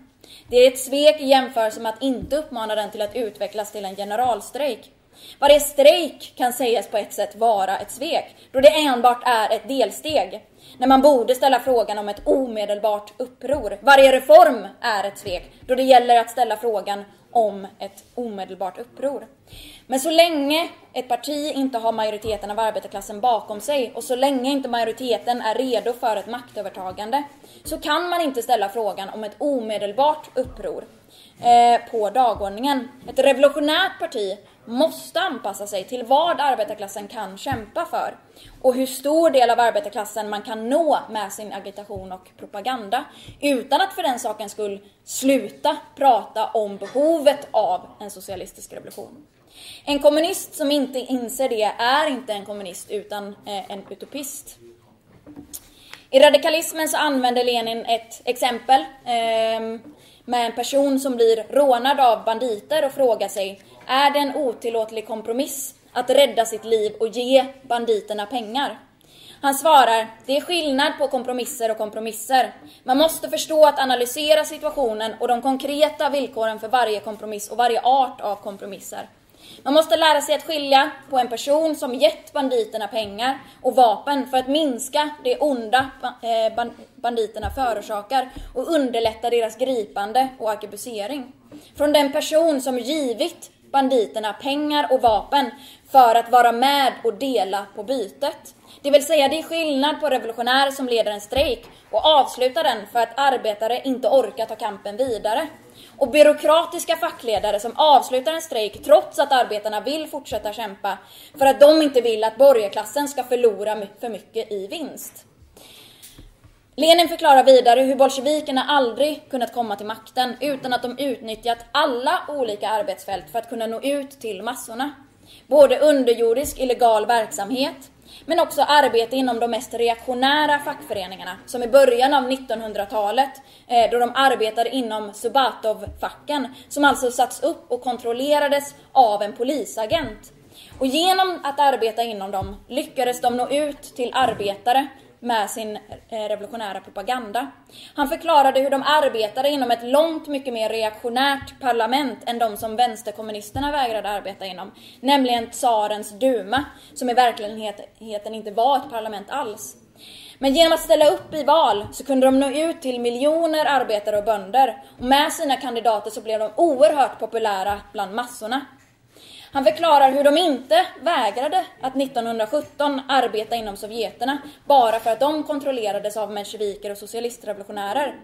Det 0.49 0.57
är 0.57 0.69
ett 0.69 0.79
svek 0.79 1.21
i 1.21 1.27
jämförelse 1.27 1.81
med 1.81 1.93
att 1.93 2.03
inte 2.03 2.37
uppmana 2.37 2.75
den 2.75 2.91
till 2.91 3.03
att 3.03 3.17
utvecklas 3.17 3.73
till 3.73 3.85
en 3.85 3.97
generalstrejk. 3.97 4.91
Varje 5.39 5.61
strejk 5.61 6.33
kan 6.37 6.53
sägas 6.53 6.89
på 6.89 6.97
ett 6.97 7.13
sätt 7.13 7.37
vara 7.37 7.79
ett 7.79 7.91
svek, 7.91 8.37
då 8.53 8.61
det 8.61 8.69
enbart 8.69 9.23
är 9.25 9.57
ett 9.57 9.69
delsteg. 9.69 10.47
När 10.79 10.87
man 10.87 11.03
borde 11.03 11.35
ställa 11.35 11.61
frågan 11.61 11.99
om 11.99 12.09
ett 12.09 12.27
omedelbart 12.27 13.13
uppror. 13.17 13.79
Varje 13.81 14.13
reform 14.13 14.67
är 14.81 15.05
ett 15.05 15.19
svek, 15.19 15.51
då 15.67 15.75
det 15.75 15.83
gäller 15.83 16.21
att 16.21 16.31
ställa 16.31 16.57
frågan 16.57 17.05
om 17.31 17.67
ett 17.79 18.05
omedelbart 18.15 18.79
uppror. 18.79 19.27
Men 19.91 20.01
så 20.01 20.11
länge 20.11 20.71
ett 20.93 21.09
parti 21.09 21.53
inte 21.55 21.79
har 21.79 21.93
majoriteten 21.93 22.51
av 22.51 22.59
arbetarklassen 22.59 23.21
bakom 23.21 23.61
sig 23.61 23.93
och 23.95 24.05
så 24.05 24.17
länge 24.17 24.51
inte 24.51 24.69
majoriteten 24.69 25.41
är 25.41 25.55
redo 25.55 25.93
för 25.93 26.17
ett 26.17 26.27
maktövertagande 26.27 27.23
så 27.65 27.79
kan 27.79 28.09
man 28.09 28.21
inte 28.21 28.43
ställa 28.43 28.69
frågan 28.69 29.09
om 29.09 29.25
ett 29.25 29.37
omedelbart 29.39 30.31
uppror 30.35 30.85
eh, 31.43 31.91
på 31.91 32.11
dagordningen. 32.11 32.89
Ett 33.09 33.19
revolutionärt 33.19 33.99
parti 33.99 34.39
måste 34.65 35.21
anpassa 35.21 35.67
sig 35.67 35.85
till 35.85 36.05
vad 36.05 36.41
arbetarklassen 36.41 37.09
kan 37.09 37.39
kämpa 37.39 37.85
för 37.85 38.17
och 38.63 38.75
hur 38.75 38.87
stor 38.87 39.31
del 39.31 39.51
av 39.51 39.61
arbetarklassen 39.61 40.31
man 40.31 40.43
kan 40.43 40.69
nå 40.69 40.99
med 41.09 41.33
sin 41.33 41.53
agitation 41.53 42.13
och 42.13 42.31
propaganda 42.39 43.05
utan 43.41 43.81
att 43.81 43.93
för 43.93 44.03
den 44.03 44.19
sakens 44.19 44.53
skull 44.53 44.81
sluta 45.05 45.77
prata 45.97 46.47
om 46.47 46.77
behovet 46.77 47.49
av 47.51 47.81
en 48.01 48.11
socialistisk 48.11 48.73
revolution. 48.73 49.27
En 49.85 49.99
kommunist 49.99 50.55
som 50.55 50.71
inte 50.71 50.99
inser 50.99 51.49
det 51.49 51.63
är 51.79 52.09
inte 52.09 52.33
en 52.33 52.45
kommunist 52.45 52.91
utan 52.91 53.29
eh, 53.29 53.71
en 53.71 53.83
utopist. 53.91 54.59
I 56.11 56.21
radikalismen 56.21 56.89
så 56.89 56.97
använder 56.97 57.45
Lenin 57.45 57.85
ett 57.85 58.23
exempel 58.25 58.85
ehm, 59.07 59.81
med 60.25 60.47
en 60.47 60.53
person 60.53 61.01
som 61.01 61.17
blir 61.17 61.53
rånad 61.53 62.01
av 62.01 62.25
banditer 62.25 62.85
och 62.85 62.93
frågar 62.93 63.29
sig 63.29 63.61
är 63.87 64.11
det 64.11 64.19
en 64.19 64.37
otillåtlig 64.37 65.07
kompromiss 65.07 65.75
att 65.93 66.11
rädda 66.11 66.45
sitt 66.45 66.65
liv 66.65 66.93
och 67.01 67.09
ge 67.09 67.45
banditerna 67.63 68.27
pengar? 68.27 68.79
Han 69.43 69.55
svarar, 69.55 70.07
det 70.27 70.37
är 70.37 70.41
skillnad 70.41 70.93
på 70.99 71.09
kompromisser 71.09 71.71
och 71.71 71.79
kompromisser. 71.79 72.55
Man 72.85 72.99
måste 72.99 73.29
förstå 73.29 73.67
att 73.67 73.79
analysera 73.79 74.45
situationen 74.45 75.15
och 75.21 75.29
de 75.29 75.43
konkreta 75.43 76.11
villkoren 76.11 76.61
för 76.61 76.69
varje 76.69 77.01
kompromiss 77.01 77.51
och 77.51 77.57
varje 77.57 77.81
art 77.81 78.21
av 78.21 78.37
kompromisser. 78.37 79.09
Man 79.63 79.75
måste 79.75 79.97
lära 79.97 80.21
sig 80.21 80.35
att 80.35 80.47
skilja 80.47 80.91
på 81.11 81.19
en 81.19 81.29
person 81.29 81.77
som 81.77 81.95
gett 81.95 82.33
banditerna 82.33 82.89
pengar 82.89 83.39
och 83.63 83.77
vapen 83.77 84.27
för 84.27 84.37
att 84.37 84.49
minska 84.49 85.11
det 85.25 85.39
onda 85.39 85.91
eh, 86.01 86.67
banditerna 86.97 87.51
förorsakar 87.51 88.31
och 88.55 88.69
underlätta 88.69 89.31
deras 89.31 89.57
gripande 89.57 90.29
och 90.39 90.51
arkebusering. 90.51 91.33
Från 91.77 91.93
den 91.93 92.13
person 92.13 92.61
som 92.61 92.79
givit 92.79 93.51
banditerna 93.73 94.33
pengar 94.33 94.87
och 94.91 95.03
vapen 95.03 95.51
för 95.91 96.15
att 96.15 96.31
vara 96.31 96.53
med 96.53 96.93
och 97.05 97.15
dela 97.15 97.67
på 97.77 97.83
bytet. 97.83 98.55
Det 98.83 98.91
vill 98.91 99.07
säga, 99.07 99.29
det 99.29 99.39
är 99.39 99.43
skillnad 99.43 100.01
på 100.01 100.09
revolutionärer 100.09 100.71
som 100.71 100.87
leder 100.87 101.13
en 101.13 101.21
strejk 101.21 101.65
och 101.91 102.07
avslutar 102.07 102.65
den 102.65 102.87
för 102.93 102.99
att 102.99 103.19
arbetare 103.19 103.81
inte 103.85 104.09
orkar 104.09 104.47
ta 104.47 104.57
kampen 104.57 104.97
vidare. 104.97 105.49
Och 106.01 106.11
byråkratiska 106.11 106.97
fackledare 106.97 107.61
som 107.61 107.73
avslutar 107.77 108.33
en 108.33 108.43
strejk 108.43 108.85
trots 108.85 109.19
att 109.19 109.33
arbetarna 109.33 109.81
vill 109.81 110.07
fortsätta 110.07 110.53
kämpa 110.53 110.99
för 111.39 111.47
att 111.47 111.61
de 111.61 111.83
inte 111.83 112.01
vill 112.01 112.25
att 112.25 112.37
borgarklassen 112.37 113.09
ska 113.09 113.25
förlora 113.25 113.87
för 114.01 114.09
mycket 114.09 114.53
i 114.53 114.67
vinst. 114.67 115.25
Lenin 116.77 117.09
förklarar 117.09 117.45
vidare 117.45 117.81
hur 117.81 117.97
bolsjevikerna 117.97 118.65
aldrig 118.69 119.31
kunnat 119.31 119.55
komma 119.55 119.77
till 119.77 119.87
makten 119.87 120.37
utan 120.41 120.73
att 120.73 120.83
de 120.83 120.99
utnyttjat 120.99 121.59
alla 121.73 122.19
olika 122.29 122.69
arbetsfält 122.69 123.31
för 123.33 123.39
att 123.39 123.49
kunna 123.49 123.67
nå 123.67 123.81
ut 123.81 124.11
till 124.11 124.43
massorna. 124.43 124.91
Både 125.47 125.79
underjordisk 125.79 126.59
illegal 126.59 127.07
verksamhet, 127.07 127.91
men 128.27 128.41
också 128.41 128.63
arbete 128.63 129.17
inom 129.17 129.41
de 129.41 129.51
mest 129.51 129.75
reaktionära 129.75 130.59
fackföreningarna, 130.59 131.37
som 131.47 131.63
i 131.63 131.69
början 131.69 132.15
av 132.15 132.31
1900-talet, 132.31 133.31
eh, 133.67 133.91
då 133.91 133.99
de 133.99 134.13
arbetade 134.15 134.71
inom 134.71 135.13
Subatov-facken, 135.13 136.55
som 136.69 136.85
alltså 136.85 137.11
satts 137.11 137.43
upp 137.43 137.65
och 137.69 137.83
kontrollerades 137.83 138.75
av 138.93 139.23
en 139.23 139.33
polisagent. 139.33 140.33
Och 140.79 140.87
genom 140.87 141.41
att 141.45 141.61
arbeta 141.61 142.03
inom 142.03 142.31
dem 142.31 142.57
lyckades 142.69 143.21
de 143.21 143.37
nå 143.37 143.49
ut 143.49 143.83
till 143.83 144.11
arbetare 144.15 144.89
med 145.21 145.51
sin 145.51 145.77
eh, 146.09 146.29
revolutionära 146.29 146.81
propaganda. 146.81 147.51
Han 147.95 148.09
förklarade 148.09 148.61
hur 148.61 148.71
de 148.71 148.83
arbetade 148.83 149.49
inom 149.49 149.71
ett 149.71 149.83
långt 149.83 150.29
mycket 150.29 150.55
mer 150.55 150.69
reaktionärt 150.69 151.61
parlament 151.61 152.19
än 152.27 152.39
de 152.39 152.57
som 152.57 152.77
vänsterkommunisterna 152.77 153.73
vägrade 153.73 154.09
arbeta 154.09 154.47
inom, 154.47 154.73
nämligen 155.01 155.51
tsarens 155.51 156.11
duma, 156.11 156.65
som 156.95 157.11
i 157.11 157.15
verkligheten 157.15 158.35
inte 158.35 158.51
var 158.51 158.77
ett 158.77 158.91
parlament 158.91 159.31
alls. 159.31 159.77
Men 160.39 160.55
genom 160.55 160.73
att 160.73 160.81
ställa 160.81 161.11
upp 161.11 161.35
i 161.35 161.45
val 161.45 161.87
så 161.93 162.05
kunde 162.05 162.27
de 162.27 162.41
nå 162.41 162.51
ut 162.51 162.83
till 162.83 163.01
miljoner 163.01 163.65
arbetare 163.65 164.19
och 164.19 164.25
bönder. 164.25 164.85
Och 164.99 165.05
med 165.05 165.33
sina 165.33 165.57
kandidater 165.57 166.11
så 166.11 166.21
blev 166.21 166.39
de 166.39 166.51
oerhört 166.57 167.19
populära 167.19 167.81
bland 167.93 168.15
massorna. 168.15 168.67
Han 169.53 169.65
förklarar 169.65 170.13
hur 170.13 170.25
de 170.25 170.39
inte 170.39 170.87
vägrade 171.03 171.65
att 171.81 171.97
1917 171.97 173.01
arbeta 173.09 173.57
inom 173.57 173.77
Sovjeterna 173.77 174.39
bara 174.65 175.01
för 175.01 175.11
att 175.11 175.21
de 175.21 175.43
kontrollerades 175.43 176.17
av 176.17 176.33
mensjeviker 176.33 176.91
och 176.91 176.99
socialistrevolutionärer. 176.99 178.15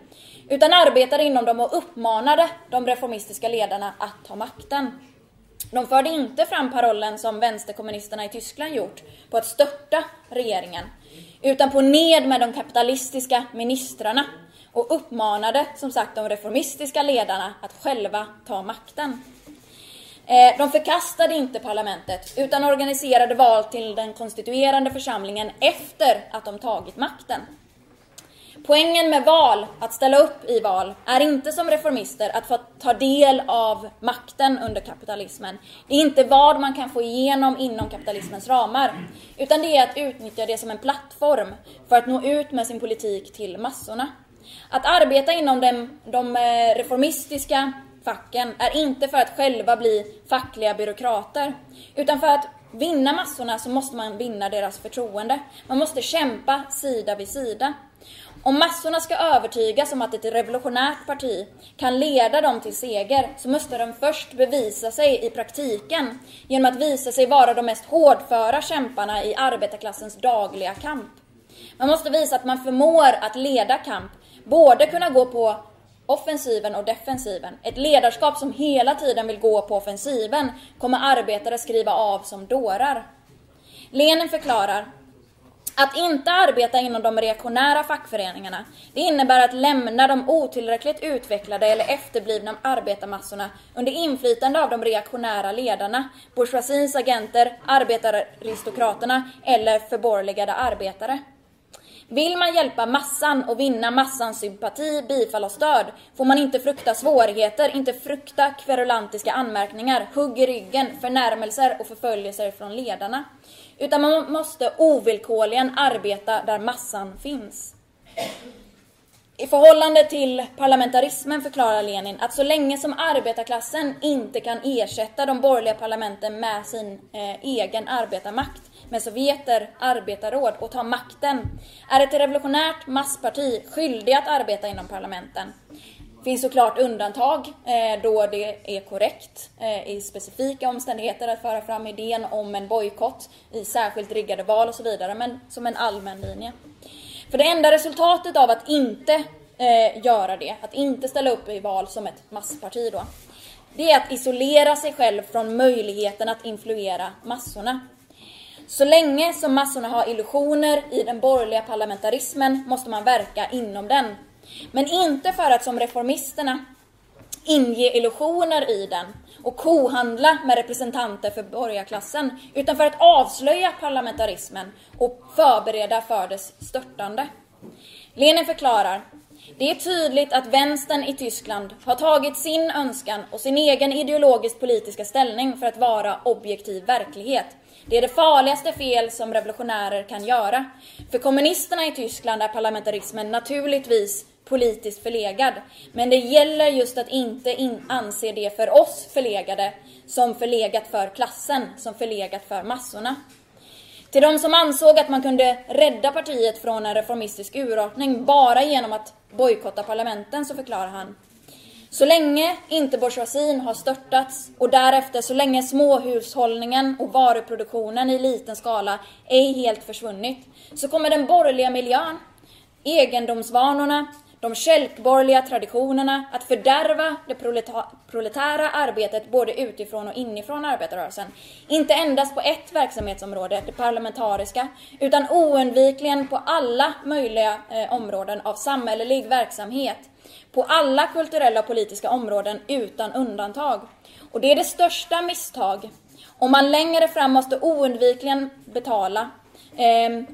Utan 0.49 0.73
arbetade 0.73 1.25
inom 1.25 1.45
dem 1.45 1.61
och 1.61 1.79
uppmanade 1.79 2.51
de 2.71 2.87
reformistiska 2.87 3.49
ledarna 3.49 3.95
att 3.99 4.29
ta 4.29 4.37
makten. 4.37 4.91
De 5.71 5.87
förde 5.87 6.09
inte 6.09 6.47
fram 6.47 6.73
parollen 6.73 7.19
som 7.19 7.41
vänsterkommunisterna 7.41 8.25
i 8.25 8.29
Tyskland 8.29 8.75
gjort 8.75 9.03
på 9.31 9.37
att 9.37 9.47
störta 9.47 10.05
regeringen, 10.29 10.85
utan 11.43 11.71
på 11.71 11.81
ned 11.81 12.29
med 12.29 12.41
de 12.41 12.53
kapitalistiska 12.53 13.45
ministrarna 13.53 14.25
och 14.73 14.95
uppmanade 14.95 15.67
som 15.77 15.93
sagt 15.93 16.15
de 16.15 16.29
reformistiska 16.29 17.03
ledarna 17.03 17.55
att 17.63 17.73
själva 17.83 18.27
ta 18.47 18.63
makten. 18.63 19.23
Eh, 20.29 20.59
de 20.59 20.71
förkastade 20.71 21.35
inte 21.35 21.59
parlamentet 21.59 22.35
utan 22.37 22.65
organiserade 22.65 23.35
val 23.35 23.65
till 23.65 23.95
den 23.95 24.13
konstituerande 24.13 24.91
församlingen 24.91 25.51
efter 25.61 26.25
att 26.31 26.45
de 26.45 26.59
tagit 26.59 26.97
makten. 26.97 27.41
Poängen 28.67 29.11
med 29.11 29.25
val, 29.25 29.67
att 29.81 29.93
ställa 29.93 30.19
upp 30.19 30.51
i 30.51 30.61
val, 30.61 30.95
är 31.07 31.21
inte 31.21 31.53
som 31.53 31.71
reformister 31.71 32.37
att 32.37 32.47
få 32.47 32.59
ta 32.79 32.93
del 32.95 33.43
av 33.47 33.89
makten 34.01 34.59
under 34.59 34.81
kapitalismen. 34.81 35.59
Det 35.89 35.95
är 35.95 36.01
inte 36.01 36.25
vad 36.25 36.61
man 36.61 36.75
kan 36.75 36.91
få 36.91 37.03
igenom 37.03 37.59
inom 37.59 37.91
kapitalismens 37.91 38.49
ramar, 38.49 38.93
utan 39.37 39.61
det 39.63 39.77
är 39.77 39.83
att 39.83 39.97
utnyttja 39.97 40.47
det 40.47 40.59
som 40.59 40.71
en 40.71 40.79
plattform 40.79 41.55
för 41.89 41.97
att 41.97 42.07
nå 42.07 42.23
ut 42.23 42.53
med 42.53 42.67
sin 42.67 42.81
politik 42.81 43.33
till 43.33 43.59
massorna. 43.59 44.09
Att 44.71 44.87
arbeta 44.87 45.33
inom 45.33 45.61
de, 45.61 45.99
de 46.05 46.37
reformistiska 46.77 47.73
facken 48.07 48.55
är 48.59 48.77
inte 48.77 49.09
för 49.09 49.19
att 49.19 49.37
själva 49.37 49.77
bli 49.77 50.21
fackliga 50.29 50.75
byråkrater, 50.75 51.55
utan 51.97 52.21
för 52.21 52.27
att 52.27 52.49
vinna 52.73 53.13
massorna 53.13 53.59
så 53.59 53.71
måste 53.71 53.97
man 53.97 54.17
vinna 54.19 54.49
deras 54.49 54.79
förtroende. 54.79 55.39
Man 55.67 55.79
måste 55.79 56.03
kämpa 56.03 56.63
sida 56.71 57.15
vid 57.15 57.29
sida. 57.29 57.75
Om 58.43 58.59
massorna 58.59 59.01
ska 59.01 59.17
övertygas 59.17 59.93
om 59.93 60.03
att 60.03 60.15
ett 60.15 60.25
revolutionärt 60.25 61.07
parti 61.07 61.47
kan 61.77 61.99
leda 61.99 62.41
dem 62.41 62.61
till 62.61 62.77
seger 62.77 63.29
så 63.39 63.49
måste 63.49 63.79
de 63.79 63.93
först 63.93 64.33
bevisa 64.33 64.91
sig 64.91 65.27
i 65.27 65.31
praktiken 65.31 66.19
genom 66.49 66.73
att 66.73 66.81
visa 66.81 67.13
sig 67.13 67.27
vara 67.27 67.55
de 67.55 67.67
mest 67.67 67.85
hårdföra 67.85 68.63
kämparna 68.63 69.25
i 69.25 69.35
arbetarklassens 69.35 70.17
dagliga 70.17 70.75
kamp. 70.75 71.13
Man 71.79 71.89
måste 71.89 72.11
visa 72.11 72.37
att 72.37 72.45
man 72.45 72.59
förmår 72.59 73.13
att 73.21 73.37
leda 73.37 73.79
kamp, 73.79 74.13
både 74.45 74.87
kunna 74.87 75.11
gå 75.11 75.27
på 75.27 75.57
offensiven 76.07 76.75
och 76.75 76.85
defensiven. 76.85 77.59
Ett 77.63 77.79
ledarskap 77.79 78.39
som 78.39 78.53
hela 78.53 78.95
tiden 78.95 79.27
vill 79.27 79.39
gå 79.41 79.63
på 79.63 79.77
offensiven 79.77 80.51
kommer 80.79 80.99
arbetare 81.03 81.59
skriva 81.59 81.93
av 81.93 82.19
som 82.19 82.47
dårar. 82.47 83.07
Lenin 83.91 84.29
förklarar 84.29 84.87
att 85.79 85.97
inte 85.97 86.31
arbeta 86.31 86.79
inom 86.79 87.03
de 87.03 87.21
reaktionära 87.21 87.85
fackföreningarna, 87.85 88.65
det 88.95 89.01
innebär 89.01 89.45
att 89.45 89.55
lämna 89.55 90.09
de 90.09 90.29
otillräckligt 90.29 91.03
utvecklade 91.03 91.67
eller 91.67 91.85
efterblivna 91.89 92.55
arbetarmassorna 92.63 93.51
under 93.75 93.93
inflytande 93.93 94.63
av 94.63 94.71
de 94.71 94.85
reaktionära 94.85 95.53
ledarna, 95.53 96.09
bourgeoisiens 96.35 96.97
agenter, 96.97 97.59
arbetararistokraterna 97.67 99.31
eller 99.45 99.79
förborgerligade 99.79 100.53
arbetare. 100.53 101.19
Vill 102.09 102.37
man 102.37 102.55
hjälpa 102.55 102.87
massan 102.87 103.45
och 103.49 103.61
vinna 103.61 103.91
massans 103.91 104.41
sympati, 104.41 105.03
bifall 105.09 105.45
och 105.45 105.51
stöd 105.51 105.87
får 106.17 106.25
man 106.25 106.39
inte 106.39 106.61
frukta 106.61 106.95
svårigheter, 106.95 107.77
inte 107.77 107.93
frukta 107.93 108.51
kverulantiska 108.51 109.33
anmärkningar, 109.33 110.09
hugg 110.15 110.39
i 110.39 110.47
ryggen, 110.47 110.87
förnärmelser 111.01 111.77
och 111.81 111.87
förföljelser 111.87 112.51
från 112.51 112.77
ledarna. 112.77 113.25
Utan 113.79 114.01
man 114.01 114.33
måste 114.33 114.73
ovillkorligen 114.79 115.79
arbeta 115.79 116.43
där 116.43 116.59
massan 116.59 117.19
finns. 117.23 117.75
I 119.39 119.47
förhållande 119.47 120.05
till 120.05 120.47
parlamentarismen 120.57 121.43
förklarar 121.43 121.83
Lenin 121.83 122.21
att 122.21 122.35
så 122.35 122.43
länge 122.43 122.79
som 122.79 122.93
arbetarklassen 122.99 123.95
inte 124.03 124.41
kan 124.41 124.59
ersätta 124.65 125.27
de 125.27 125.41
borgerliga 125.41 125.75
parlamenten 125.75 126.41
med 126.41 126.67
sin 126.67 126.93
eh, 127.13 127.45
egen 127.45 127.89
arbetarmakt, 127.89 128.63
med 128.91 129.03
sovjeter, 129.03 129.71
arbetarråd 129.79 130.55
och 130.59 130.71
ta 130.71 130.83
makten, 130.83 131.49
är 131.91 132.01
ett 132.01 132.15
revolutionärt 132.15 132.87
massparti 132.87 133.63
skyldigt 133.75 134.19
att 134.19 134.29
arbeta 134.29 134.69
inom 134.69 134.89
parlamenten. 134.89 135.53
Det 136.19 136.25
finns 136.31 136.43
såklart 136.43 136.79
undantag 136.79 137.49
eh, 137.49 138.03
då 138.03 138.27
det 138.27 138.77
är 138.77 138.81
korrekt 138.81 139.51
eh, 139.61 139.91
i 139.91 140.01
specifika 140.01 140.69
omständigheter 140.69 141.29
att 141.29 141.43
föra 141.43 141.61
fram 141.61 141.87
idén 141.87 142.27
om 142.31 142.55
en 142.55 142.69
bojkott 142.69 143.31
i 143.53 143.65
särskilt 143.65 144.13
riggade 144.13 144.43
val 144.43 144.69
och 144.69 144.75
så 144.75 144.83
vidare, 144.83 145.15
men 145.15 145.41
som 145.49 145.67
en 145.67 145.77
allmän 145.77 146.21
linje. 146.21 146.53
För 147.31 147.39
det 147.39 147.45
enda 147.51 147.73
resultatet 147.73 148.37
av 148.37 148.51
att 148.51 148.69
inte 148.69 149.15
eh, 149.59 150.05
göra 150.05 150.37
det, 150.37 150.57
att 150.63 150.75
inte 150.75 151.09
ställa 151.09 151.31
upp 151.31 151.49
i 151.49 151.61
val 151.61 151.89
som 151.89 152.07
ett 152.07 152.23
massparti 152.31 152.91
då, 152.93 153.03
det 153.77 153.91
är 153.91 153.97
att 153.97 154.13
isolera 154.13 154.77
sig 154.77 154.93
själv 154.93 155.23
från 155.23 155.57
möjligheten 155.57 156.29
att 156.29 156.45
influera 156.45 157.11
massorna. 157.25 157.81
Så 158.69 158.85
länge 158.85 159.33
som 159.33 159.55
massorna 159.55 159.89
har 159.89 160.09
illusioner 160.09 160.83
i 160.91 161.03
den 161.03 161.21
borgerliga 161.21 161.63
parlamentarismen 161.63 162.65
måste 162.67 162.91
man 162.91 163.05
verka 163.05 163.51
inom 163.51 163.89
den. 163.89 164.15
Men 164.73 164.87
inte 164.87 165.33
för 165.33 165.51
att 165.51 165.65
som 165.65 165.81
reformisterna 165.81 166.65
inge 167.45 167.97
illusioner 167.97 168.71
i 168.71 168.87
den 168.87 169.07
och 169.43 169.57
kohandla 169.57 170.39
med 170.45 170.57
representanter 170.57 171.31
för 171.31 171.43
borgarklassen, 171.43 172.39
utan 172.55 172.77
för 172.77 172.87
att 172.87 173.01
avslöja 173.01 173.73
parlamentarismen 173.81 174.73
och 174.99 175.23
förbereda 175.37 176.01
för 176.03 176.29
dess 176.29 176.53
störtande. 176.69 177.29
Lenin 178.15 178.47
förklarar 178.47 179.03
det 179.59 179.71
är 179.71 179.75
tydligt 179.75 180.33
att 180.33 180.47
vänstern 180.47 181.05
i 181.05 181.15
Tyskland 181.15 181.75
har 181.85 181.95
tagit 181.95 182.37
sin 182.37 182.71
önskan 182.71 183.21
och 183.31 183.41
sin 183.41 183.59
egen 183.59 183.93
ideologiskt 183.93 184.61
politiska 184.61 185.05
ställning 185.05 185.57
för 185.57 185.67
att 185.67 185.77
vara 185.77 186.21
objektiv 186.25 186.85
verklighet. 186.85 187.47
Det 187.89 187.97
är 187.97 188.03
det 188.03 188.09
farligaste 188.09 188.73
fel 188.73 189.11
som 189.11 189.35
revolutionärer 189.35 190.03
kan 190.03 190.25
göra. 190.25 190.65
För 191.11 191.19
kommunisterna 191.19 191.87
i 191.87 191.93
Tyskland 191.93 192.43
är 192.43 192.49
parlamentarismen 192.49 193.31
naturligtvis 193.31 194.25
politiskt 194.45 195.03
förlegad. 195.03 195.55
Men 195.93 196.11
det 196.11 196.17
gäller 196.17 196.67
just 196.67 196.99
att 196.99 197.09
inte 197.09 197.51
in 197.51 197.85
anse 197.89 198.33
det 198.33 198.57
för 198.57 198.81
oss 198.81 199.09
förlegade 199.13 199.73
som 200.07 200.35
förlegat 200.35 200.87
för 200.91 201.15
klassen, 201.15 201.63
som 201.77 201.95
förlegat 201.95 202.43
för 202.49 202.63
massorna. 202.63 203.17
Till 204.11 204.23
de 204.23 204.39
som 204.39 204.55
ansåg 204.55 204.99
att 204.99 205.09
man 205.09 205.23
kunde 205.23 205.59
rädda 205.69 206.13
partiet 206.13 206.59
från 206.59 206.87
en 206.87 206.95
reformistisk 206.95 207.57
urartning 207.57 208.25
bara 208.25 208.63
genom 208.63 208.93
att 208.93 209.13
bojkotta 209.31 209.83
parlamenten 209.83 210.45
så 210.45 210.55
förklarar 210.55 210.89
han 210.89 211.17
så 211.97 212.05
länge 212.05 212.57
inte 212.69 212.99
bourgeoisien 212.99 213.61
har 213.61 213.75
störtats 213.75 214.51
och 214.59 214.71
därefter 214.71 215.21
så 215.21 215.35
länge 215.35 215.63
småhushållningen 215.63 216.97
och 216.99 217.13
varuproduktionen 217.13 218.11
i 218.11 218.19
liten 218.19 218.57
skala 218.57 218.99
ej 219.29 219.53
helt 219.53 219.85
försvunnit 219.85 220.39
så 220.75 220.89
kommer 220.89 221.11
den 221.11 221.27
borgerliga 221.27 221.71
miljön, 221.71 222.19
egendomsvanorna, 222.85 224.07
de 224.41 224.55
kälkborgerliga 224.55 225.43
traditionerna 225.43 226.25
att 226.33 226.45
fördärva 226.45 227.17
det 227.29 227.35
proletära 228.11 228.71
arbetet 228.71 229.31
både 229.31 229.61
utifrån 229.61 230.09
och 230.09 230.15
inifrån 230.15 230.65
arbetarrörelsen. 230.65 231.27
Inte 231.69 231.95
endast 231.95 232.35
på 232.35 232.41
ett 232.41 232.73
verksamhetsområde, 232.73 233.63
det 233.67 233.73
parlamentariska, 233.73 234.69
utan 235.01 235.27
oundvikligen 235.31 236.29
på 236.29 236.37
alla 236.47 236.95
möjliga 237.05 237.59
eh, 237.71 237.93
områden 237.93 238.41
av 238.41 238.55
samhällelig 238.55 239.29
verksamhet. 239.29 239.99
På 240.53 240.63
alla 240.63 241.07
kulturella 241.07 241.61
och 241.61 241.67
politiska 241.67 242.11
områden 242.11 242.61
utan 242.69 243.13
undantag. 243.13 243.81
Och 244.33 244.41
det 244.41 244.53
är 244.53 244.57
det 244.57 244.65
största 244.65 245.23
misstag 245.23 245.91
om 246.39 246.51
man 246.51 246.71
längre 246.71 247.09
fram 247.09 247.33
måste 247.33 247.59
oundvikligen 247.61 248.51
betala 248.65 249.31
eh, 249.77 250.25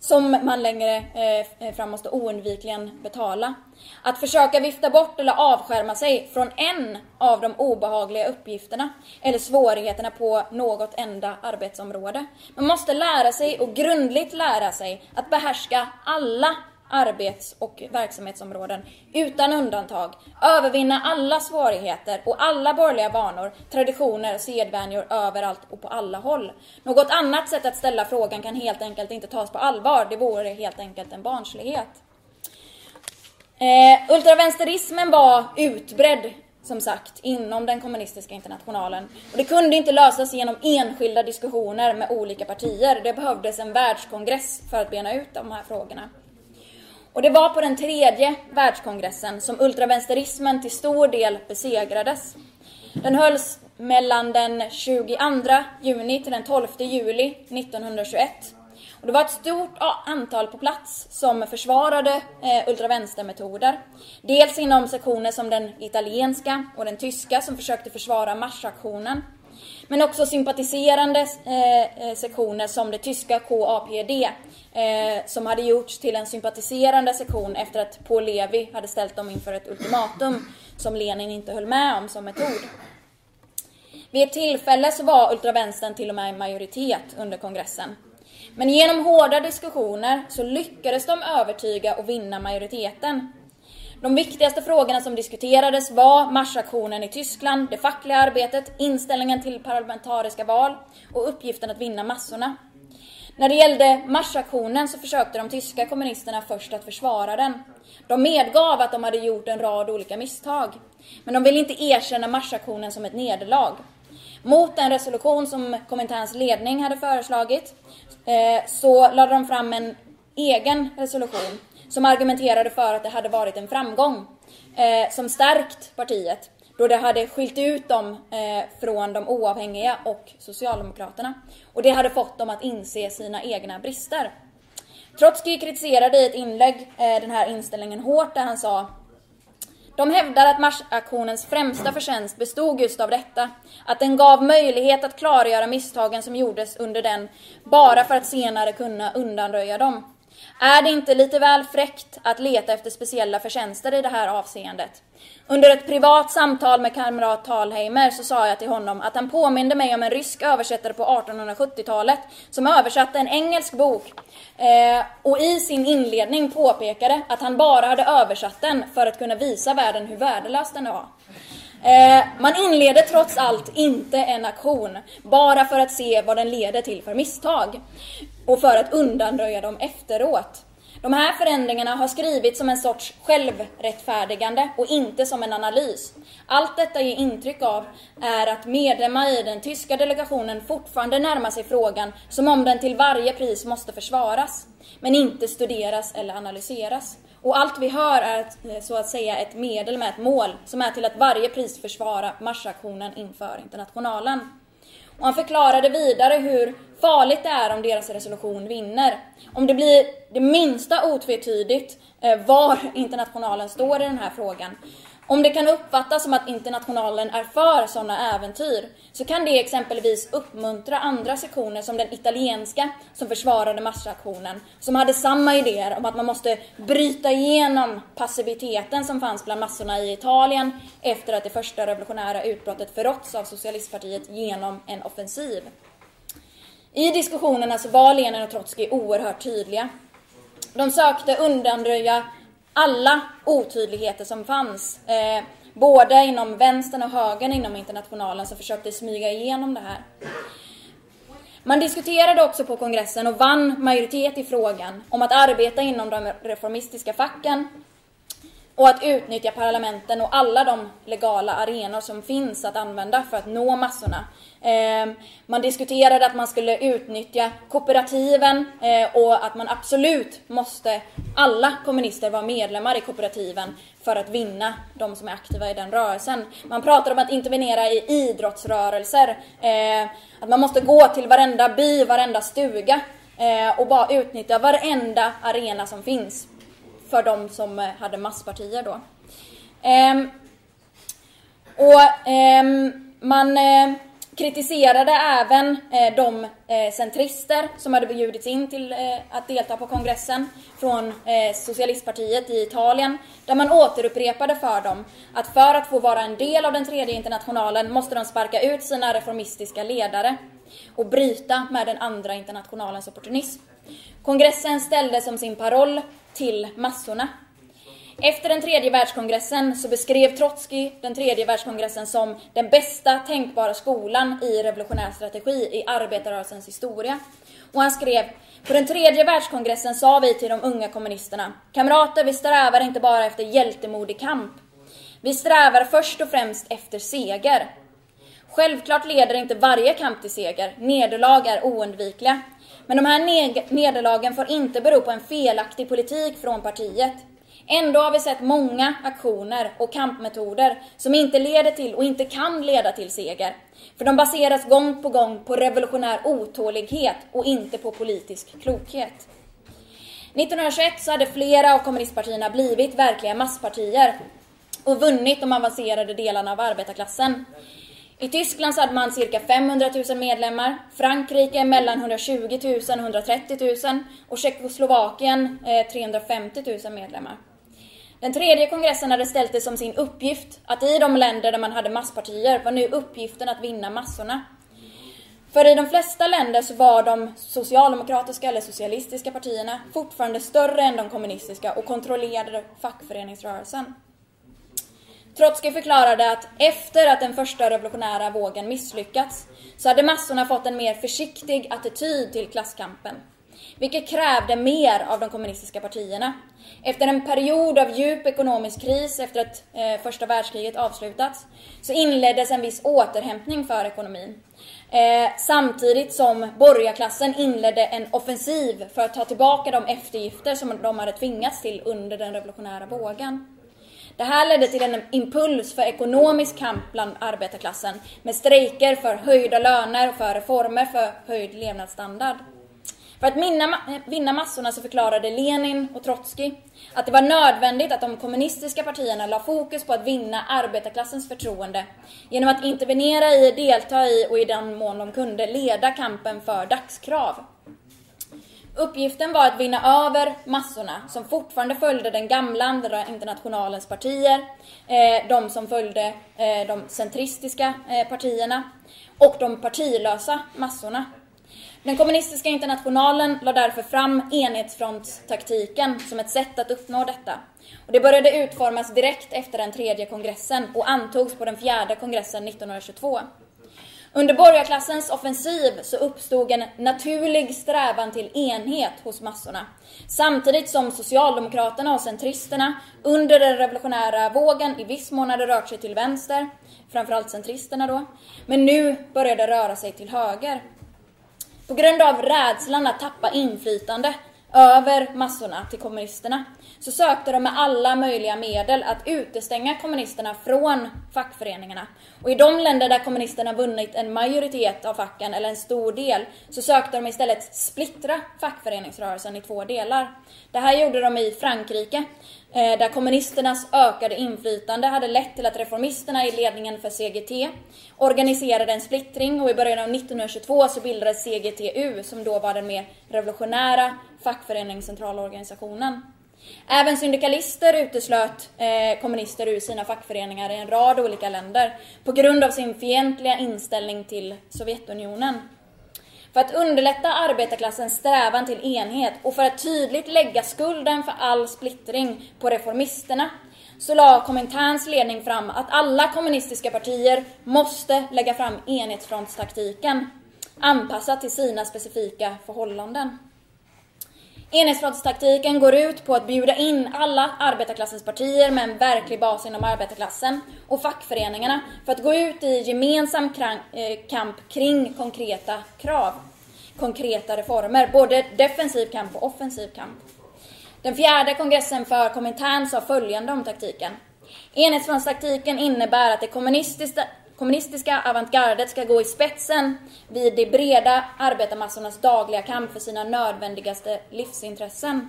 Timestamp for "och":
13.60-13.74, 17.58-17.82, 22.24-22.42, 24.34-24.40, 25.70-25.82, 39.32-39.36, 47.18-47.22, 59.00-59.06, 66.76-66.84, 86.08-86.14, 91.94-92.08, 101.14-101.28, 130.04-130.32, 131.72-131.82, 165.22-165.38, 178.48-178.60, 184.76-184.86, 197.42-197.58, 205.18-205.24, 238.42-238.50, 247.02-247.10, 253.26-253.38, 258.78-258.88, 260.20-260.36, 269.16-269.44, 283.80-283.86, 291.76-292.28, 310.96-311.06, 327.72-327.82, 336.20-336.28, 349.78-349.92, 351.94-352.04, 357.32-357.44, 364.84-365.00, 372.74-372.88, 374.28-374.38, 391.72-391.84, 430.08-430.14, 435.94-436.02, 444.30-444.38, 459.18-459.36, 467.86-467.92, 470.74-470.90, 481.94-482.00, 502.22-502.30, 519.40-519.50, 539.22-539.34, 560.68-560.82, 569.16-569.22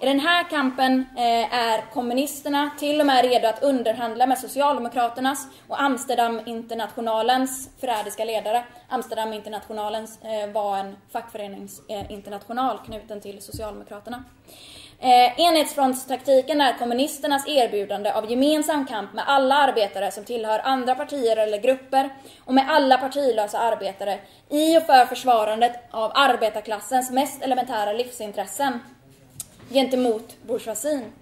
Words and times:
I 0.00 0.06
den 0.06 0.20
här 0.20 0.50
kampen 0.50 1.06
eh, 1.16 1.54
är 1.54 1.92
kommunisterna 1.92 2.70
till 2.78 3.00
och 3.00 3.06
med 3.06 3.24
redo 3.24 3.48
att 3.48 3.62
underhandla 3.62 4.26
med 4.26 4.38
Socialdemokraternas 4.38 5.46
och 5.68 5.82
Amsterdam-internationalens 5.82 7.70
förrädiska 7.80 8.24
ledare. 8.24 8.64
Amsterdaminternationalen 8.88 10.04
eh, 10.04 10.52
var 10.52 10.78
en 10.78 10.96
fackföreningsinternational 11.12 12.78
knuten 12.86 13.20
till 13.20 13.42
Socialdemokraterna. 13.42 14.24
Eh, 15.02 15.40
enhetsfrontstaktiken 15.40 16.60
är 16.60 16.78
kommunisternas 16.78 17.48
erbjudande 17.48 18.12
av 18.12 18.30
gemensam 18.30 18.86
kamp 18.86 19.12
med 19.12 19.24
alla 19.26 19.54
arbetare 19.54 20.10
som 20.10 20.24
tillhör 20.24 20.60
andra 20.64 20.94
partier 20.94 21.36
eller 21.36 21.58
grupper 21.58 22.10
och 22.44 22.54
med 22.54 22.70
alla 22.70 22.98
partilösa 22.98 23.58
arbetare 23.58 24.18
i 24.50 24.78
och 24.78 24.82
för 24.82 25.06
försvarandet 25.06 25.72
av 25.90 26.12
arbetarklassens 26.14 27.10
mest 27.10 27.42
elementära 27.42 27.92
livsintressen. 27.92 28.80
gentemot 29.70 30.36
bourgeoisien. 30.42 31.12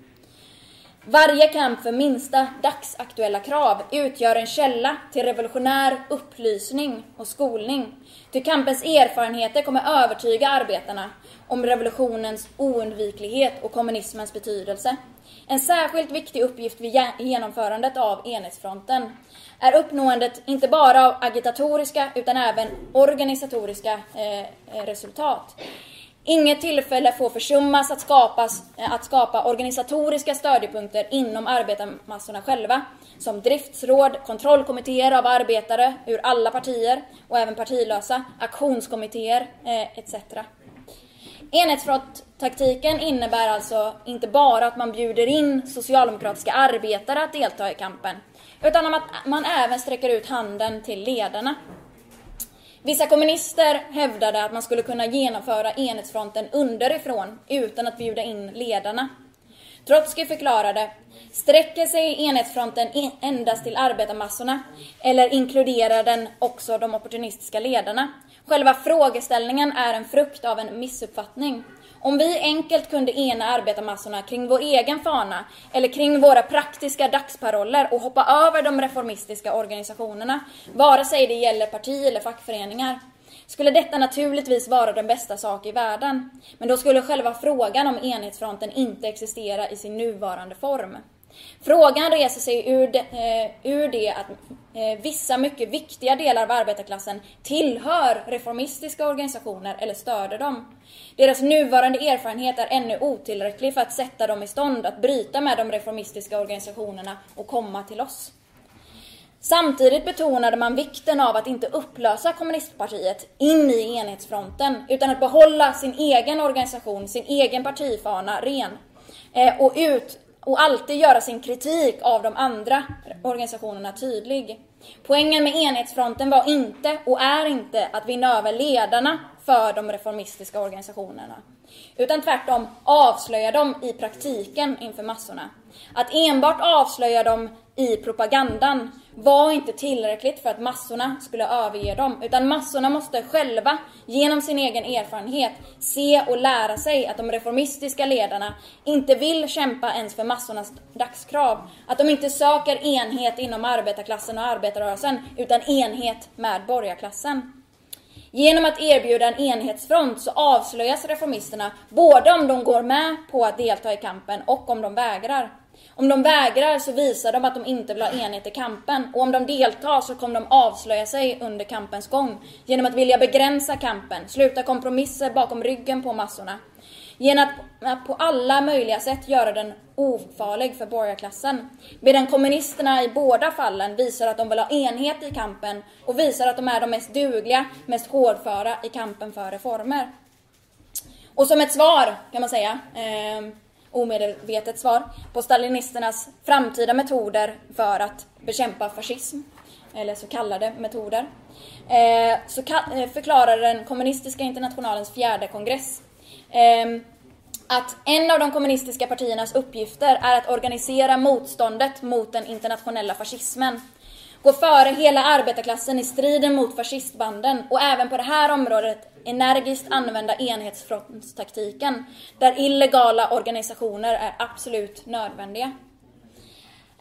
Varje 1.11 1.49
kamp 1.49 1.83
för 1.83 1.93
minsta 1.93 2.47
dagsaktuella 2.63 3.41
krav 3.41 3.83
utgör 3.93 4.37
en 4.37 4.47
källa 4.47 4.97
till 5.13 5.23
revolutionär 5.23 6.01
upplysning 6.11 7.05
och 7.17 7.27
skolning. 7.27 7.95
Ty 8.33 8.41
kampens 8.41 8.83
erfarenheter 8.83 9.63
kommer 9.63 10.05
övertyga 10.05 10.49
arbetarna 10.49 11.11
om 11.47 11.67
revolutionens 11.67 12.49
oundviklighet 12.57 13.53
och 13.63 13.73
kommunismens 13.73 14.33
betydelse. 14.33 14.97
En 15.47 15.61
särskilt 15.61 16.11
viktig 16.11 16.43
uppgift 16.43 16.81
vid 16.81 17.03
genomförandet 17.19 17.97
av 17.97 18.27
enhetsfronten 18.27 19.17
är 19.61 19.77
uppnåendet 19.77 20.43
inte 20.47 20.69
bara 20.69 21.09
av 21.09 21.15
agitatoriska 21.21 22.09
utan 22.15 22.37
även 22.37 22.69
organisatoriska 22.93 23.93
eh, 23.93 24.85
resultat. 24.85 25.57
Inget 26.31 26.61
tillfälle 26.61 27.13
får 27.13 27.31
försummas 27.31 27.91
att, 27.91 28.01
skapas, 28.01 28.63
eh, 28.77 28.93
att 28.93 29.05
skapa 29.05 29.45
organisatoriska 29.45 30.35
stödjepunkter 30.35 31.07
inom 31.11 31.47
arbetarmassorna 31.47 32.43
själva, 32.43 32.83
som 33.19 33.41
driftsråd, 33.41 34.19
kontrollkommittéer 34.27 35.13
av 35.13 35.27
arbetare 35.27 35.95
ur 36.07 36.21
alla 36.23 36.51
partier 36.51 37.03
och 37.29 37.39
även 37.39 37.55
partilösa, 37.55 38.25
aktionskommittéer 38.41 39.41
eh, 39.65 39.99
etc. 39.99 40.15
Enhetsfronttaktiken 41.51 43.01
innebär 43.01 43.49
alltså 43.49 43.93
inte 44.05 44.29
bara 44.29 44.67
att 44.67 44.77
man 44.77 44.93
bjuder 44.93 45.27
in 45.27 45.67
socialdemokratiska 45.67 46.53
arbetare 46.53 47.23
att 47.23 47.33
delta 47.33 47.71
i 47.71 47.75
kampen, 47.75 48.17
utan 48.63 48.95
att 48.95 49.03
man 49.27 49.45
även 49.45 49.79
sträcker 49.79 50.09
ut 50.09 50.29
handen 50.29 50.83
till 50.83 51.05
ledarna 51.05 51.55
Vissa 52.83 53.07
kommunister 53.07 53.81
hävdade 53.91 54.45
att 54.45 54.53
man 54.53 54.63
skulle 54.63 54.83
kunna 54.83 55.07
genomföra 55.07 55.73
enhetsfronten 55.73 56.49
underifrån 56.53 57.39
utan 57.49 57.87
att 57.87 57.99
bjuda 57.99 58.23
in 58.23 58.47
ledarna. 58.47 59.09
Trotskij 59.87 60.27
förklarade, 60.27 60.91
sträcker 61.33 61.87
sig 61.87 62.25
enhetsfronten 62.25 63.11
endast 63.21 63.65
till 63.65 63.77
arbetarmassorna 63.77 64.63
eller 65.01 65.33
inkluderar 65.33 66.05
den 66.05 66.29
också 66.39 66.79
de 66.79 66.95
opportunistiska 66.95 67.61
ledarna? 67.61 68.13
Själva 68.47 68.75
frågeställningen 68.75 69.73
är 69.73 69.95
en 69.95 70.05
frukt 70.05 70.45
av 70.45 70.59
en 70.59 70.81
missuppfattning. 70.81 71.65
Om 72.01 72.19
vi 72.19 72.39
enkelt 72.39 72.91
kunde 72.91 73.19
ena 73.21 73.45
arbetarmassorna 73.45 74.23
kring 74.23 74.49
vår 74.49 74.61
egen 74.61 75.01
fana 75.01 75.45
eller 75.73 75.89
kring 75.89 76.21
våra 76.21 76.43
praktiska 76.43 77.09
dagsparoller 77.09 77.89
och 77.93 78.01
hoppa 78.01 78.25
över 78.25 78.63
de 78.63 78.81
reformistiska 78.81 79.55
organisationerna, 79.55 80.41
vare 80.75 81.05
sig 81.05 81.27
det 81.27 81.35
gäller 81.35 81.67
parti 81.67 82.07
eller 82.07 82.21
fackföreningar, 82.21 83.01
skulle 83.47 83.71
detta 83.71 83.99
naturligtvis 83.99 84.69
vara 84.69 84.93
den 84.93 85.07
bästa 85.07 85.37
sak 85.37 85.67
i 85.67 85.73
världen. 85.73 86.31
Men 86.59 86.69
då 86.69 86.77
skulle 86.77 87.03
själva 87.03 87.35
frågan 87.35 87.87
om 87.87 87.99
enhetsfronten 88.03 88.71
inte 88.71 89.09
existera 89.09 89.69
i 89.69 89.77
sin 89.77 89.99
nuvarande 89.99 90.55
form. 90.55 90.97
Frågan 91.63 92.11
reser 92.11 92.41
sig 92.41 92.71
ur 92.71 92.87
det, 92.87 92.99
eh, 92.99 93.73
ur 93.73 93.89
det 93.89 94.11
att 94.11 94.27
eh, 94.75 95.03
vissa 95.03 95.39
mycket 95.39 95.69
viktiga 95.69 96.17
delar 96.17 96.43
av 96.43 96.51
arbetarklassen 96.51 97.21
tillhör 97.43 98.25
reformistiska 98.27 99.09
organisationer 99.09 99.77
eller 99.79 99.95
stöder 99.95 100.39
dem. 100.39 100.79
Deras 101.17 101.43
nuvarande 101.43 101.99
erfarenhet 101.99 102.59
är 102.59 102.67
ännu 102.71 102.99
otillräcklig 103.01 103.75
för 103.75 103.81
att 103.81 103.93
sätta 103.93 104.27
dem 104.27 104.43
i 104.43 104.47
stånd 104.47 104.87
att 104.87 105.03
bryta 105.03 105.41
med 105.41 105.57
de 105.59 105.73
reformistiska 105.73 106.41
organisationerna 106.41 107.17
och 107.35 107.47
komma 107.47 107.83
till 107.83 108.01
oss. 108.01 108.33
Samtidigt 109.41 110.05
betonade 110.05 110.57
man 110.57 110.75
vikten 110.75 111.21
av 111.21 111.37
att 111.37 111.47
inte 111.47 111.67
upplösa 111.67 112.33
kommunistpartiet 112.33 113.35
in 113.39 113.71
i 113.71 113.97
enhetsfronten, 113.97 114.85
utan 114.89 115.11
att 115.11 115.21
behålla 115.21 115.73
sin 115.73 115.95
egen 115.95 116.41
organisation, 116.41 117.09
sin 117.09 117.25
egen 117.25 117.65
partifana 117.65 118.41
ren 118.41 118.71
eh, 119.33 119.61
och 119.61 119.73
ut 119.77 120.19
och 120.41 120.61
alltid 120.61 120.97
göra 120.97 121.21
sin 121.21 121.41
kritik 121.41 121.99
av 122.03 122.23
de 122.23 122.37
andra 122.37 122.83
organisationerna 123.23 123.93
tydlig. 123.93 124.61
Poängen 125.07 125.45
med 125.45 125.57
enhetsfronten 125.57 126.31
var 126.31 126.49
inte, 126.49 126.99
och 127.07 127.21
är 127.21 127.47
inte, 127.47 127.89
att 127.93 128.09
vinna 128.09 128.39
över 128.39 128.53
ledarna 128.53 129.19
för 129.45 129.73
de 129.73 129.93
reformistiska 129.93 130.61
organisationerna. 130.61 131.35
Utan 131.97 132.23
tvärtom 132.23 132.69
avslöja 132.85 133.53
dem 133.53 133.75
i 133.83 133.93
praktiken 133.93 134.77
inför 134.81 135.03
massorna. 135.03 135.51
Att 135.95 136.15
enbart 136.15 136.61
avslöja 136.61 137.23
dem 137.23 137.49
i 137.77 137.97
propagandan 137.97 139.01
var 139.23 139.53
inte 139.53 139.73
tillräckligt 139.73 140.43
för 140.43 140.51
att 140.51 140.61
massorna 140.61 141.17
skulle 141.21 141.49
överge 141.49 141.95
dem, 141.95 142.23
utan 142.23 142.49
massorna 142.49 142.91
måste 142.91 143.23
själva, 143.23 143.79
genom 144.07 144.43
sin 144.43 144.59
egen 144.59 144.85
erfarenhet, 144.85 145.53
se 145.81 146.23
och 146.29 146.37
lära 146.39 146.77
sig 146.77 147.07
att 147.07 147.17
de 147.17 147.33
reformistiska 147.33 148.07
ledarna 148.07 148.55
inte 148.85 149.15
vill 149.15 149.49
kämpa 149.49 149.93
ens 149.95 150.15
för 150.15 150.25
massornas 150.25 150.73
dagskrav, 150.93 151.59
att 151.87 151.99
de 151.99 152.09
inte 152.09 152.31
söker 152.31 152.87
enhet 152.87 153.39
inom 153.39 153.65
arbetarklassen 153.65 154.39
och 154.39 154.47
arbetarrörelsen, 154.47 155.19
utan 155.37 155.61
enhet 155.63 156.29
med 156.37 156.67
borgarklassen. 156.67 157.53
Genom 158.31 158.65
att 158.65 158.81
erbjuda 158.81 159.27
en 159.27 159.41
enhetsfront 159.41 160.21
så 160.21 160.31
avslöjas 160.31 161.05
reformisterna 161.05 161.73
både 161.89 162.33
om 162.33 162.49
de 162.49 162.65
går 162.65 162.83
med 162.83 163.17
på 163.31 163.45
att 163.45 163.59
delta 163.59 163.93
i 163.93 163.97
kampen 163.97 164.41
och 164.47 164.71
om 164.71 164.83
de 164.83 164.95
vägrar. 164.95 165.51
Om 165.95 166.09
de 166.09 166.23
vägrar 166.23 166.79
så 166.79 166.93
visar 166.93 167.33
de 167.33 167.45
att 167.45 167.55
de 167.55 167.67
inte 167.67 167.95
vill 167.95 168.03
ha 168.03 168.11
enhet 168.11 168.47
i 168.47 168.51
kampen 168.51 169.13
och 169.15 169.23
om 169.23 169.33
de 169.33 169.47
deltar 169.47 170.01
så 170.01 170.15
kommer 170.15 170.41
de 170.41 170.47
avslöja 170.51 171.07
sig 171.07 171.39
under 171.41 171.65
kampens 171.65 172.09
gång 172.09 172.39
genom 172.67 172.87
att 172.87 172.95
vilja 172.95 173.19
begränsa 173.19 173.77
kampen, 173.77 174.29
sluta 174.29 174.63
kompromisser 174.63 175.31
bakom 175.31 175.63
ryggen 175.63 176.03
på 176.03 176.13
massorna. 176.13 176.59
Genom 177.19 177.49
att 177.81 178.07
på 178.07 178.15
alla 178.15 178.61
möjliga 178.61 179.01
sätt 179.01 179.29
göra 179.29 179.53
den 179.53 179.73
ofarlig 179.95 180.77
för 180.77 180.87
borgarklassen. 180.87 181.71
Medan 182.01 182.27
kommunisterna 182.27 183.03
i 183.03 183.09
båda 183.09 183.51
fallen 183.51 183.97
visar 183.97 184.27
att 184.27 184.37
de 184.37 184.49
vill 184.49 184.59
ha 184.59 184.71
enhet 184.71 185.23
i 185.23 185.31
kampen 185.31 185.83
och 186.05 186.19
visar 186.19 186.47
att 186.47 186.57
de 186.57 186.69
är 186.69 186.81
de 186.81 186.91
mest 186.91 187.15
dugliga, 187.15 187.67
mest 187.87 188.07
hårdföra 188.07 188.77
i 188.83 188.89
kampen 188.89 189.33
för 189.33 189.51
reformer. 189.51 190.11
Och 191.35 191.47
som 191.47 191.61
ett 191.61 191.73
svar, 191.73 192.17
kan 192.33 192.41
man 192.41 192.51
säga, 192.51 192.79
eh, 192.95 193.68
omedvetet 194.03 194.79
svar 194.79 195.03
på 195.33 195.43
stalinisternas 195.43 196.29
framtida 196.45 196.95
metoder 196.95 197.55
för 197.77 198.01
att 198.01 198.27
bekämpa 198.41 198.89
fascism, 198.89 199.41
eller 199.95 200.15
så 200.15 200.27
kallade 200.27 200.73
metoder, 200.79 201.27
eh, 201.89 202.39
så 202.49 202.61
eh, 202.61 203.11
förklarar 203.11 203.59
den 203.59 203.85
kommunistiska 203.85 204.45
internationalens 204.45 205.11
fjärde 205.11 205.49
kongress 205.49 206.03
ehm, 206.51 207.05
att 207.67 207.97
en 208.05 208.31
av 208.31 208.39
de 208.39 208.51
kommunistiska 208.51 209.07
partiernas 209.07 209.55
uppgifter 209.55 210.19
är 210.23 210.39
att 210.39 210.51
organisera 210.51 211.17
motståndet 211.17 212.03
mot 212.03 212.33
den 212.33 212.47
internationella 212.47 213.15
fascismen 213.15 213.81
gå 214.43 214.53
före 214.53 214.89
hela 214.89 215.25
arbetarklassen 215.25 215.99
i 215.99 216.05
striden 216.05 216.55
mot 216.55 216.77
fascistbanden 216.77 217.63
och 217.71 217.81
även 217.81 218.09
på 218.09 218.17
det 218.17 218.23
här 218.23 218.53
området 218.53 218.99
energiskt 219.25 219.87
använda 219.91 220.35
enhetsfrontstaktiken, 220.35 222.05
där 222.39 222.61
illegala 222.61 223.31
organisationer 223.31 224.15
är 224.15 224.35
absolut 224.39 225.07
nödvändiga. 225.07 225.73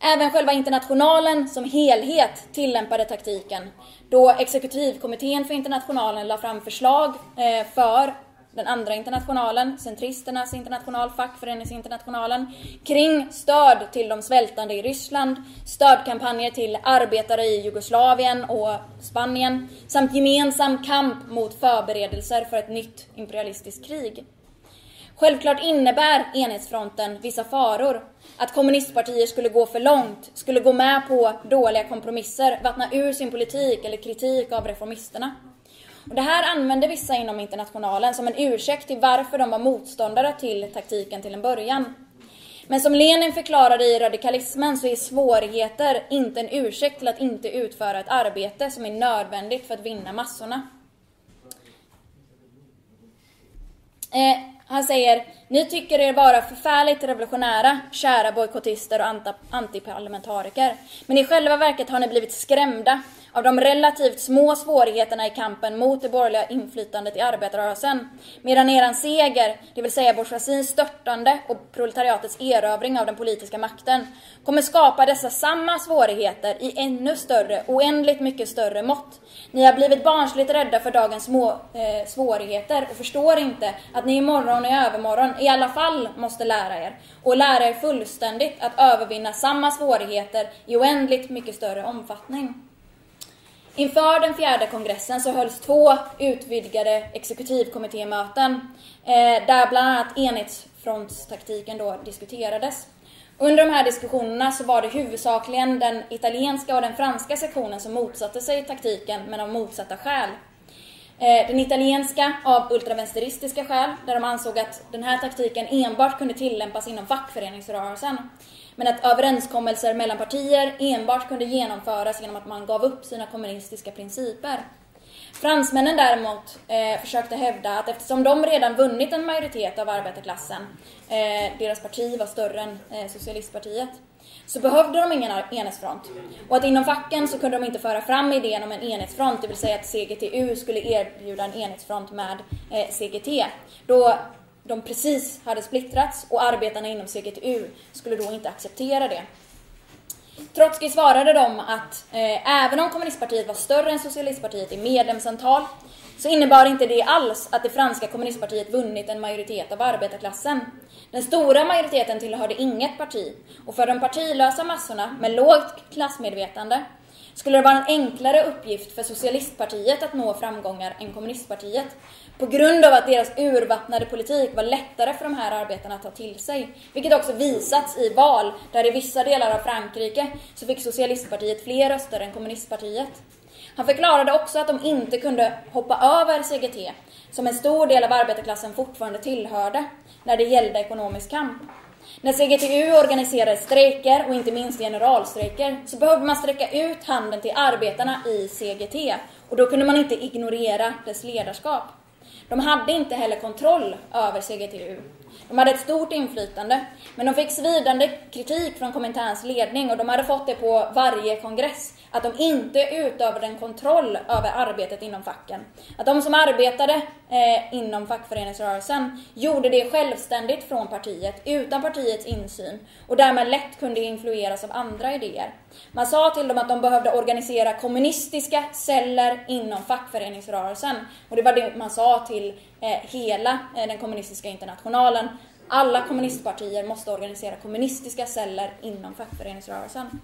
Även 0.02 0.32
själva 0.32 0.54
internationalen 0.54 1.50
som 1.50 1.64
helhet 1.64 2.48
tillämpade 2.54 3.06
taktiken, 3.06 3.72
då 4.10 4.30
exekutivkommittén 4.30 5.46
för 5.46 5.54
internationalen 5.54 6.28
la 6.28 6.38
fram 6.38 6.62
förslag 6.62 7.10
eh, 7.38 7.68
för 7.76 8.14
den 8.52 8.68
andra 8.68 8.96
internationalen, 8.96 9.78
centristernas 9.78 10.54
international, 10.54 11.10
fackföreningsinternationalen, 11.10 12.48
kring 12.84 13.28
stöd 13.32 13.78
till 13.92 14.10
de 14.10 14.22
svältande 14.22 14.74
i 14.74 14.82
Ryssland, 14.82 15.38
stödkampanjer 15.66 16.52
till 16.52 16.78
arbetare 16.84 17.44
i 17.44 17.62
Jugoslavien 17.62 18.44
och 18.44 18.76
Spanien, 19.02 19.70
samt 19.88 20.16
gemensam 20.16 20.84
kamp 20.84 21.28
mot 21.30 21.60
förberedelser 21.60 22.46
för 22.46 22.58
ett 22.58 22.70
nytt 22.70 23.08
imperialistiskt 23.16 23.86
krig. 23.86 24.26
Självklart 25.20 25.64
innebär 25.64 26.26
enhetsfronten 26.36 27.18
vissa 27.22 27.44
faror. 27.44 28.04
Att 28.38 28.54
kommunistpartier 28.54 29.28
skulle 29.28 29.50
gå 29.50 29.66
för 29.66 29.80
långt, 29.80 30.32
skulle 30.34 30.60
gå 30.60 30.74
med 30.74 31.08
på 31.08 31.34
dåliga 31.50 31.84
kompromisser, 31.84 32.60
vattna 32.64 32.90
ur 32.92 33.14
sin 33.14 33.32
politik 33.32 33.86
eller 33.86 33.98
kritik 33.98 34.52
av 34.52 34.68
reformisterna. 34.68 35.36
Och 36.10 36.16
det 36.16 36.22
här 36.22 36.58
använde 36.58 36.88
vissa 36.88 37.16
inom 37.16 37.40
internationalen 37.40 38.14
som 38.14 38.28
en 38.28 38.38
ursäkt 38.38 38.88
till 38.88 39.00
varför 39.00 39.38
de 39.38 39.50
var 39.50 39.60
motståndare 39.60 40.34
till 40.40 40.72
taktiken 40.74 41.22
till 41.22 41.34
en 41.34 41.42
början. 41.42 41.94
Men 42.68 42.82
som 42.82 42.96
Lenin 42.96 43.34
förklarade 43.34 43.84
i 43.84 44.00
radikalismen 44.00 44.78
så 44.78 44.88
är 44.88 44.96
svårigheter 44.96 46.04
inte 46.10 46.40
en 46.40 46.50
ursäkt 46.50 47.00
till 47.00 47.08
att 47.08 47.20
inte 47.20 47.50
utföra 47.50 48.00
ett 48.00 48.10
arbete 48.10 48.72
som 48.72 48.86
är 48.86 48.92
nödvändigt 48.92 49.68
för 49.68 49.74
att 49.74 49.86
vinna 49.86 50.14
massorna. 50.14 50.68
Eh, 54.14 54.40
han 54.68 54.84
säger, 54.84 55.26
ni 55.48 55.66
tycker 55.66 56.00
er 56.00 56.14
vara 56.14 56.42
förfärligt 56.42 57.04
revolutionära, 57.04 57.80
kära 57.92 58.32
bojkottister 58.32 59.00
och 59.00 59.34
antiparlamentariker. 59.50 60.76
Men 61.06 61.18
i 61.18 61.26
själva 61.26 61.58
verket 61.58 61.90
har 61.90 62.00
ni 62.00 62.08
blivit 62.08 62.34
skrämda 62.34 63.02
av 63.38 63.44
de 63.44 63.60
relativt 63.60 64.20
små 64.20 64.56
svårigheterna 64.56 65.28
i 65.28 65.30
kampen 65.30 65.78
mot 65.78 66.02
det 66.02 66.10
borgerliga 66.10 66.48
inflytandet 66.48 67.18
i 67.18 67.22
arbetarrörelsen, 67.22 68.10
medan 68.42 68.70
eran 68.70 68.96
seger, 68.96 69.62
det 69.76 69.82
vill 69.82 69.92
säga 69.92 70.14
bourgeoisiens 70.14 70.70
störtande 70.70 71.40
och 71.48 71.72
proletariatets 71.72 72.38
erövring 72.40 73.00
av 73.00 73.06
den 73.06 73.16
politiska 73.16 73.58
makten, 73.58 74.08
kommer 74.46 74.62
skapa 74.62 75.06
dessa 75.06 75.30
samma 75.30 75.80
svårigheter 75.80 76.64
i 76.64 76.74
ännu 76.80 77.16
större, 77.16 77.64
oändligt 77.68 78.20
mycket 78.20 78.50
större 78.50 78.84
mått. 78.84 79.20
Ni 79.52 79.66
har 79.66 79.74
blivit 79.74 80.04
barnsligt 80.04 80.54
rädda 80.54 80.80
för 80.80 80.92
dagens 80.92 81.24
små 81.24 81.50
eh, 81.50 82.08
svårigheter 82.08 82.88
och 82.92 82.98
förstår 82.98 83.40
inte 83.40 83.74
att 83.94 84.06
ni 84.06 84.16
imorgon 84.16 84.66
och 84.66 84.72
i 84.72 84.74
övermorgon 84.74 85.34
i 85.40 85.48
alla 85.48 85.70
fall 85.70 86.10
måste 86.18 86.46
lära 86.46 86.78
er 86.78 87.00
och 87.24 87.38
lära 87.38 87.68
er 87.68 87.74
fullständigt 87.74 88.56
att 88.60 88.80
övervinna 88.80 89.34
samma 89.34 89.72
svårigheter 89.72 90.50
i 90.66 90.78
oändligt 90.78 91.30
mycket 91.30 91.56
större 91.56 91.84
omfattning. 91.84 92.67
Inför 93.80 94.20
den 94.20 94.34
fjärde 94.34 94.68
kongressen 94.68 95.22
så 95.22 95.32
hölls 95.32 95.60
två 95.60 95.94
utvidgade 96.20 97.10
exekutivkommittémöten 97.14 98.52
eh, 99.06 99.46
där 99.48 99.70
bland 99.70 99.88
annat 99.88 100.18
enhetsfrontstaktiken 100.18 101.78
då 101.78 101.98
diskuterades. 102.06 102.88
Under 103.38 103.66
de 103.66 103.72
här 103.72 103.84
diskussionerna 103.84 104.52
så 104.52 104.64
var 104.64 104.82
det 104.82 104.88
huvudsakligen 104.88 105.80
den 105.80 106.04
italienska 106.10 106.76
och 106.76 106.82
den 106.82 106.96
franska 106.96 107.38
sektionen 107.38 107.80
som 107.80 107.94
motsatte 107.94 108.42
sig 108.42 108.64
taktiken, 108.64 109.22
men 109.28 109.40
av 109.40 109.50
motsatta 109.50 109.98
skäl. 109.98 110.30
Eh, 111.20 111.48
den 111.48 111.60
italienska 111.60 112.34
av 112.46 112.72
ultravänsteristiska 112.72 113.66
skäl, 113.66 113.90
där 114.06 114.14
de 114.14 114.24
ansåg 114.24 114.60
att 114.60 114.92
den 114.92 115.04
här 115.04 115.18
taktiken 115.18 115.68
enbart 115.70 116.18
kunde 116.18 116.34
tillämpas 116.34 116.88
inom 116.88 117.08
fackföreningsrörelsen. 117.08 118.18
Men 118.80 118.88
att 118.88 119.06
överenskommelser 119.06 119.94
mellan 119.94 120.18
partier 120.18 120.76
enbart 120.80 121.28
kunde 121.28 121.46
genomföras 121.46 122.22
genom 122.22 122.36
att 122.36 122.46
man 122.46 122.66
gav 122.66 122.84
upp 122.84 123.06
sina 123.06 123.26
kommunistiska 123.26 123.92
principer. 123.92 124.60
Fransmännen 125.34 125.98
däremot 125.98 126.60
eh, 126.68 127.02
försökte 127.02 127.36
hävda 127.36 127.80
att 127.80 127.90
eftersom 127.90 128.24
de 128.24 128.46
redan 128.46 128.76
vunnit 128.76 129.14
en 129.14 129.26
majoritet 129.26 129.80
av 129.80 129.90
arbetarklassen, 129.90 130.62
eh, 131.10 131.58
deras 131.60 131.82
parti 131.82 132.20
var 132.20 132.26
större 132.26 132.62
än 132.62 132.80
eh, 132.92 133.08
socialistpartiet, 133.08 133.90
så 134.46 134.60
behövde 134.60 135.02
de 135.02 135.12
ingen 135.12 135.32
enhetsfront. 135.52 136.02
Och 136.50 136.58
att 136.58 136.64
inom 136.64 136.86
facken 136.86 137.28
så 137.28 137.40
kunde 137.40 137.58
de 137.58 137.66
inte 137.66 137.80
föra 137.80 138.02
fram 138.02 138.34
idén 138.34 138.64
om 138.64 138.72
en 138.72 138.82
enhetsfront, 138.82 139.42
det 139.42 139.48
vill 139.48 139.58
säga 139.58 139.76
att 139.76 139.86
CGTU 139.86 140.56
skulle 140.56 140.80
erbjuda 140.80 141.44
en 141.44 141.54
enhetsfront 141.54 142.12
med 142.12 142.38
eh, 142.72 142.88
CGT. 142.90 143.46
Då 143.86 144.14
de 144.68 144.82
precis 144.82 145.40
hade 145.46 145.62
splittrats 145.62 146.26
och 146.30 146.44
arbetarna 146.44 146.88
inom 146.88 147.08
CGTU 147.08 147.68
skulle 147.94 148.16
då 148.16 148.32
inte 148.32 148.50
acceptera 148.50 149.08
det. 149.08 149.24
Trotskij 150.54 150.90
svarade 150.90 151.34
dem 151.34 151.60
att 151.60 152.06
eh, 152.12 152.64
även 152.64 152.80
om 152.80 152.90
kommunistpartiet 152.90 153.48
var 153.48 153.54
större 153.54 153.92
än 153.92 154.00
socialistpartiet 154.00 154.72
i 154.72 154.78
medlemsantal 154.78 155.64
så 156.18 156.30
innebar 156.30 156.66
inte 156.66 156.86
det 156.86 157.02
alls 157.02 157.50
att 157.52 157.64
det 157.64 157.70
franska 157.70 158.08
kommunistpartiet 158.08 158.74
vunnit 158.74 159.10
en 159.10 159.20
majoritet 159.20 159.72
av 159.72 159.82
arbetarklassen. 159.82 160.60
Den 161.12 161.24
stora 161.24 161.66
majoriteten 161.66 162.20
tillhörde 162.20 162.62
inget 162.62 162.98
parti 162.98 163.34
och 163.66 163.76
för 163.76 163.88
de 163.88 164.00
partilösa 164.00 164.64
massorna 164.64 165.16
med 165.20 165.32
lågt 165.32 165.84
klassmedvetande 165.92 166.86
skulle 167.34 167.58
det 167.58 167.64
vara 167.64 167.78
en 167.78 168.02
enklare 168.02 168.44
uppgift 168.44 168.96
för 168.96 169.04
socialistpartiet 169.04 170.04
att 170.04 170.14
nå 170.14 170.34
framgångar 170.34 170.96
än 171.00 171.14
kommunistpartiet. 171.14 171.88
På 172.40 172.46
grund 172.46 172.86
av 172.86 172.94
att 172.94 173.08
deras 173.08 173.32
urvattnade 173.38 174.06
politik 174.06 174.56
var 174.56 174.64
lättare 174.64 175.14
för 175.14 175.24
de 175.24 175.34
här 175.34 175.52
arbetarna 175.52 175.96
att 175.96 176.04
ta 176.04 176.12
till 176.12 176.40
sig. 176.40 176.70
Vilket 176.94 177.14
också 177.14 177.34
visats 177.34 177.98
i 177.98 178.14
val, 178.14 178.54
där 178.72 178.88
i 178.88 178.92
vissa 178.92 179.24
delar 179.24 179.52
av 179.52 179.60
Frankrike 179.64 180.28
så 180.56 180.66
fick 180.66 180.82
socialistpartiet 180.82 181.64
fler 181.64 181.90
röster 181.90 182.20
än 182.20 182.32
kommunistpartiet. 182.32 183.10
Han 183.76 183.86
förklarade 183.86 184.32
också 184.32 184.60
att 184.60 184.68
de 184.68 184.86
inte 184.86 185.18
kunde 185.18 185.54
hoppa 185.72 185.96
över 185.96 186.44
CGT, 186.44 186.92
som 187.32 187.48
en 187.48 187.54
stor 187.54 187.88
del 187.88 188.04
av 188.04 188.14
arbetarklassen 188.14 188.74
fortfarande 188.74 189.20
tillhörde, 189.20 189.86
när 190.24 190.38
det 190.38 190.44
gällde 190.44 190.80
ekonomisk 190.80 191.30
kamp. 191.30 191.62
När 192.22 192.34
CGTU 192.34 192.98
organiserade 193.00 193.58
strejker 193.58 194.26
och 194.28 194.36
inte 194.36 194.52
minst 194.52 194.80
generalstrejker 194.80 195.78
så 195.86 195.98
behövde 195.98 196.26
man 196.26 196.36
sträcka 196.36 196.70
ut 196.70 197.04
handen 197.04 197.42
till 197.42 197.54
arbetarna 197.56 198.22
i 198.26 198.48
CGT 198.48 199.16
och 199.50 199.58
då 199.58 199.66
kunde 199.66 199.86
man 199.86 199.98
inte 199.98 200.26
ignorera 200.26 200.94
dess 201.06 201.24
ledarskap. 201.24 201.84
De 202.50 202.60
hade 202.60 202.92
inte 202.92 203.16
heller 203.16 203.40
kontroll 203.40 203.96
över 204.14 204.42
CGTU. 204.42 205.02
De 205.50 205.58
hade 205.58 205.72
ett 205.72 205.80
stort 205.80 206.14
inflytande, 206.14 206.86
men 207.16 207.26
de 207.26 207.34
fick 207.34 207.52
svidande 207.52 208.10
kritik 208.32 208.78
från 208.78 208.94
Kominterns 208.94 209.44
ledning 209.44 209.90
och 209.90 209.98
de 209.98 210.10
hade 210.10 210.24
fått 210.24 210.48
det 210.48 210.56
på 210.56 210.88
varje 210.94 211.42
kongress 211.42 211.94
att 212.12 212.24
de 212.24 212.34
inte 212.44 212.80
utövade 212.96 213.46
en 213.46 213.58
kontroll 213.58 214.18
över 214.30 214.52
arbetet 214.56 215.02
inom 215.02 215.24
facken. 215.24 215.62
Att 215.98 216.06
de 216.06 216.22
som 216.22 216.34
arbetade 216.34 216.94
eh, 217.30 217.74
inom 217.74 218.08
fackföreningsrörelsen 218.08 219.24
gjorde 219.34 219.70
det 219.70 219.92
självständigt 219.92 220.64
från 220.64 220.88
partiet, 220.88 221.42
utan 221.46 221.82
partiets 221.82 222.26
insyn 222.26 222.80
och 223.08 223.18
därmed 223.18 223.48
lätt 223.50 223.80
kunde 223.80 224.02
influeras 224.02 224.64
av 224.64 224.72
andra 224.74 225.16
idéer. 225.16 225.54
Man 225.92 226.06
sa 226.06 226.30
till 226.30 226.48
dem 226.48 226.58
att 226.58 226.70
de 226.70 226.82
behövde 226.82 227.12
organisera 227.12 227.74
kommunistiska 227.74 228.64
celler 228.74 229.46
inom 229.48 229.84
fackföreningsrörelsen 229.84 230.96
och 231.30 231.36
det 231.36 231.42
var 231.42 231.54
det 231.54 231.76
man 231.76 231.90
sa 231.90 232.26
till 232.28 232.60
Eh, 232.82 233.00
hela 233.02 233.60
eh, 233.78 233.88
den 233.88 233.98
kommunistiska 233.98 234.50
internationalen. 234.50 235.28
Alla 235.68 236.08
kommunistpartier 236.08 236.84
måste 236.84 237.12
organisera 237.12 237.56
kommunistiska 237.56 238.26
celler 238.26 238.74
inom 238.82 239.16
fackföreningsrörelsen. 239.16 240.22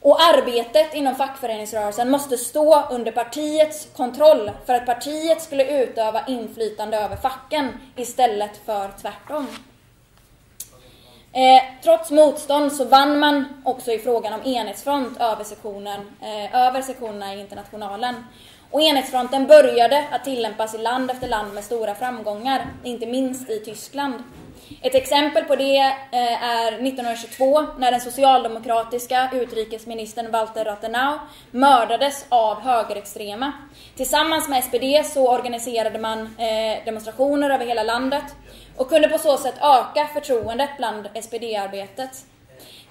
Och 0.00 0.22
arbetet 0.22 0.94
inom 0.94 1.14
fackföreningsrörelsen 1.14 2.10
måste 2.10 2.38
stå 2.38 2.82
under 2.90 3.12
partiets 3.12 3.88
kontroll 3.96 4.50
för 4.66 4.74
att 4.74 4.86
partiet 4.86 5.42
skulle 5.42 5.82
utöva 5.82 6.26
inflytande 6.26 6.96
över 6.96 7.16
facken 7.16 7.68
istället 7.96 8.56
för 8.66 8.90
tvärtom. 9.00 9.46
Eh, 11.32 11.62
trots 11.82 12.10
motstånd 12.10 12.72
så 12.72 12.84
vann 12.84 13.18
man 13.18 13.62
också 13.64 13.92
i 13.92 13.98
frågan 13.98 14.32
om 14.32 14.46
enhetsfront 14.46 15.20
över, 15.20 15.44
sektionen, 15.44 16.00
eh, 16.20 16.66
över 16.66 16.82
sektionerna 16.82 17.34
i 17.34 17.40
internationalen. 17.40 18.14
Och 18.72 18.82
enhetsfronten 18.82 19.46
började 19.46 20.04
att 20.10 20.24
tillämpas 20.24 20.74
i 20.74 20.78
land 20.78 21.10
efter 21.10 21.28
land 21.28 21.54
med 21.54 21.64
stora 21.64 21.94
framgångar, 21.94 22.66
inte 22.84 23.06
minst 23.06 23.50
i 23.50 23.58
Tyskland. 23.58 24.14
Ett 24.80 24.94
exempel 24.94 25.44
på 25.44 25.56
det 25.56 25.78
eh, 26.12 26.44
är 26.44 26.72
1922 26.72 27.66
när 27.78 27.90
den 27.90 28.00
socialdemokratiska 28.00 29.30
utrikesministern 29.32 30.30
Walter 30.30 30.64
Rathenau 30.64 31.18
mördades 31.50 32.26
av 32.28 32.60
högerextrema. 32.60 33.52
Tillsammans 33.96 34.48
med 34.48 34.64
SPD 34.64 35.12
så 35.12 35.30
organiserade 35.30 35.98
man 35.98 36.20
eh, 36.20 36.84
demonstrationer 36.84 37.50
över 37.50 37.66
hela 37.66 37.82
landet 37.82 38.24
och 38.76 38.88
kunde 38.88 39.08
på 39.08 39.18
så 39.18 39.36
sätt 39.36 39.54
öka 39.62 40.08
förtroendet 40.14 40.70
bland 40.78 41.06
SPD-arbetet. 41.22 42.26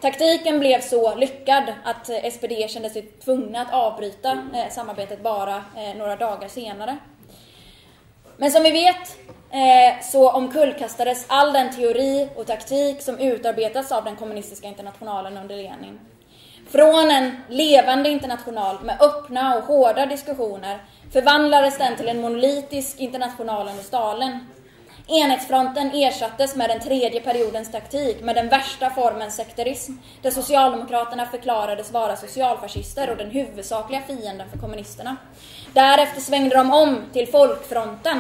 Taktiken 0.02 0.60
blev 0.60 0.82
så 0.82 1.16
lyckad 1.16 1.74
att 1.84 2.10
eh, 2.10 2.32
SPD 2.32 2.70
kände 2.70 2.90
sig 2.90 3.02
tvungna 3.02 3.62
att 3.62 3.74
avbryta 3.74 4.32
eh, 4.32 4.70
samarbetet 4.72 5.24
bara 5.24 5.56
eh, 5.56 5.98
några 5.98 6.16
dagar 6.16 6.48
senare. 6.48 6.98
Men 8.38 8.52
som 8.52 8.64
vi 8.64 8.72
vet 8.72 9.18
eh, 9.52 10.04
så 10.04 10.32
omkullkastades 10.32 11.26
all 11.28 11.54
den 11.54 11.72
teori 11.76 12.30
och 12.36 12.48
taktik 12.48 13.02
som 13.02 13.20
utarbetats 13.20 13.92
av 13.92 14.04
den 14.04 14.16
kommunistiska 14.16 14.68
internationalen 14.68 15.38
under 15.38 15.56
Lenin. 15.56 16.00
Från 16.70 17.12
en 17.12 17.32
levande 17.50 18.10
international 18.10 18.84
med 18.84 19.02
öppna 19.02 19.56
och 19.56 19.64
hårda 19.64 20.06
diskussioner 20.06 20.80
förvandlades 21.14 21.78
den 21.78 21.96
till 21.96 22.08
en 22.08 22.22
monolitisk 22.22 23.00
international 23.00 23.68
under 23.68 23.84
Stalin. 23.84 24.40
Enhetsfronten 25.12 25.92
ersattes 25.94 26.56
med 26.56 26.70
den 26.70 26.80
tredje 26.80 27.22
periodens 27.22 27.72
taktik 27.72 28.22
med 28.22 28.36
den 28.36 28.50
värsta 28.50 28.90
formen 28.90 29.32
sekterism, 29.32 29.94
där 30.22 30.32
Socialdemokraterna 30.32 31.26
förklarades 31.26 31.92
vara 31.92 32.16
socialfascister 32.16 33.10
och 33.10 33.18
den 33.18 33.32
huvudsakliga 33.32 34.02
fienden 34.02 34.50
för 34.50 34.58
kommunisterna. 34.58 35.18
Därefter 35.74 36.22
svängde 36.22 36.56
de 36.56 36.74
om 36.74 37.02
till 37.14 37.28
Folkfronten, 37.28 38.20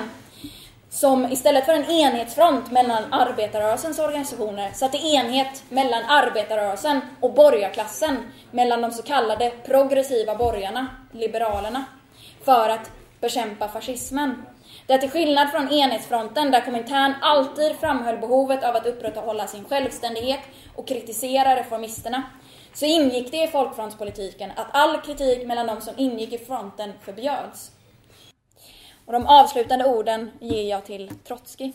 som 0.89 1.31
istället 1.31 1.65
för 1.65 1.73
en 1.73 1.89
enhetsfront 1.89 2.71
mellan 2.71 3.13
arbetarrörelsens 3.13 3.99
organisationer 3.99 4.71
satte 4.73 4.97
enhet 4.97 5.63
mellan 5.69 6.03
arbetarrörelsen 6.03 7.01
och 7.19 7.33
borgarklassen, 7.33 8.17
mellan 8.51 8.81
de 8.81 8.91
så 8.91 9.03
kallade 9.03 9.51
progressiva 9.65 10.35
borgarna, 10.35 10.87
liberalerna, 11.11 11.85
för 12.45 12.69
att 12.69 12.91
bekämpa 13.19 13.67
fascismen. 13.67 14.45
Där 14.91 14.97
till 14.97 15.09
skillnad 15.09 15.51
från 15.51 15.71
enhetsfronten 15.71 16.51
där 16.51 16.65
Komintern 16.65 17.13
alltid 17.21 17.75
framhöll 17.75 18.17
behovet 18.17 18.63
av 18.63 18.75
att 18.75 18.85
upprätthålla 18.85 19.47
sin 19.47 19.65
självständighet 19.65 20.39
och 20.75 20.87
kritisera 20.87 21.55
reformisterna, 21.55 22.23
så 22.73 22.85
ingick 22.85 23.31
det 23.31 23.43
i 23.43 23.47
folkfrontspolitiken 23.47 24.51
att 24.55 24.67
all 24.71 25.01
kritik 25.01 25.47
mellan 25.47 25.67
de 25.67 25.81
som 25.81 25.93
ingick 25.97 26.33
i 26.33 26.37
fronten 26.37 26.93
förbjöds. 27.01 27.71
Och 29.05 29.13
de 29.13 29.25
avslutande 29.25 29.85
orden 29.85 30.31
ger 30.39 30.69
jag 30.69 30.85
till 30.85 31.11
Trotskij. 31.27 31.73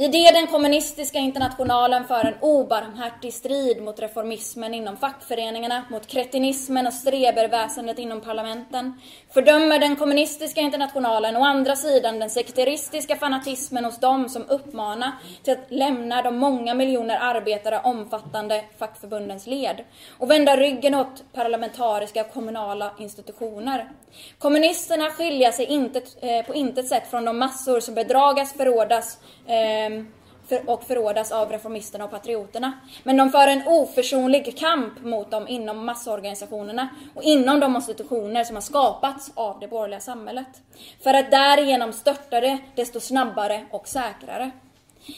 I 0.00 0.08
det 0.08 0.30
den 0.30 0.46
kommunistiska 0.46 1.18
internationalen 1.18 2.04
för 2.04 2.24
en 2.24 2.34
obarmhärtig 2.40 3.34
strid 3.34 3.82
mot 3.82 4.00
reformismen 4.00 4.74
inom 4.74 4.96
fackföreningarna, 4.96 5.84
mot 5.90 6.06
kretinismen 6.06 6.86
och 6.86 6.92
streberväsendet 6.92 7.98
inom 7.98 8.20
parlamenten, 8.20 9.00
fördömer 9.30 9.78
den 9.78 9.96
kommunistiska 9.96 10.60
internationalen 10.60 11.36
å 11.36 11.44
andra 11.44 11.76
sidan 11.76 12.18
den 12.18 12.30
sekteristiska 12.30 13.16
fanatismen 13.16 13.84
hos 13.84 14.00
dem 14.00 14.28
som 14.28 14.44
uppmanar 14.48 15.12
till 15.42 15.52
att 15.52 15.70
lämna 15.70 16.22
de 16.22 16.36
många 16.36 16.74
miljoner 16.74 17.18
arbetare 17.20 17.80
omfattande 17.84 18.64
fackförbundens 18.78 19.46
led 19.46 19.84
och 20.18 20.30
vända 20.30 20.56
ryggen 20.56 20.94
åt 20.94 21.32
parlamentariska 21.32 22.20
och 22.20 22.32
kommunala 22.32 22.90
institutioner. 22.98 23.88
Kommunisterna 24.38 25.10
skiljer 25.10 25.52
sig 25.52 25.66
inte, 25.66 26.02
eh, 26.20 26.46
på 26.46 26.54
intet 26.54 26.88
sätt 26.88 27.10
från 27.10 27.24
de 27.24 27.38
massor 27.38 27.80
som 27.80 27.94
bedragas, 27.94 28.52
förrådas 28.52 29.18
eh, 29.46 29.89
Ehm, 29.90 30.06
och 30.66 30.84
förrådas 30.84 31.32
av 31.32 31.50
reformisterna 31.50 32.04
och 32.04 32.10
patrioterna. 32.10 32.72
Men 33.02 33.16
de 33.16 33.30
för 33.30 33.48
en 33.48 33.62
oförsonlig 33.66 34.58
kamp 34.58 35.04
mot 35.04 35.30
dem 35.30 35.48
inom 35.48 35.84
massorganisationerna 35.86 36.88
och 37.14 37.22
inom 37.22 37.60
de 37.60 37.76
institutioner 37.76 38.44
som 38.44 38.56
har 38.56 38.60
skapats 38.60 39.32
av 39.34 39.60
det 39.60 39.68
borgerliga 39.68 40.00
samhället. 40.00 40.62
För 41.02 41.14
att 41.14 41.30
därigenom 41.30 41.92
störta 41.92 42.40
det 42.40 42.58
desto 42.76 43.00
snabbare 43.00 43.66
och 43.70 43.88
säkrare. 43.88 44.50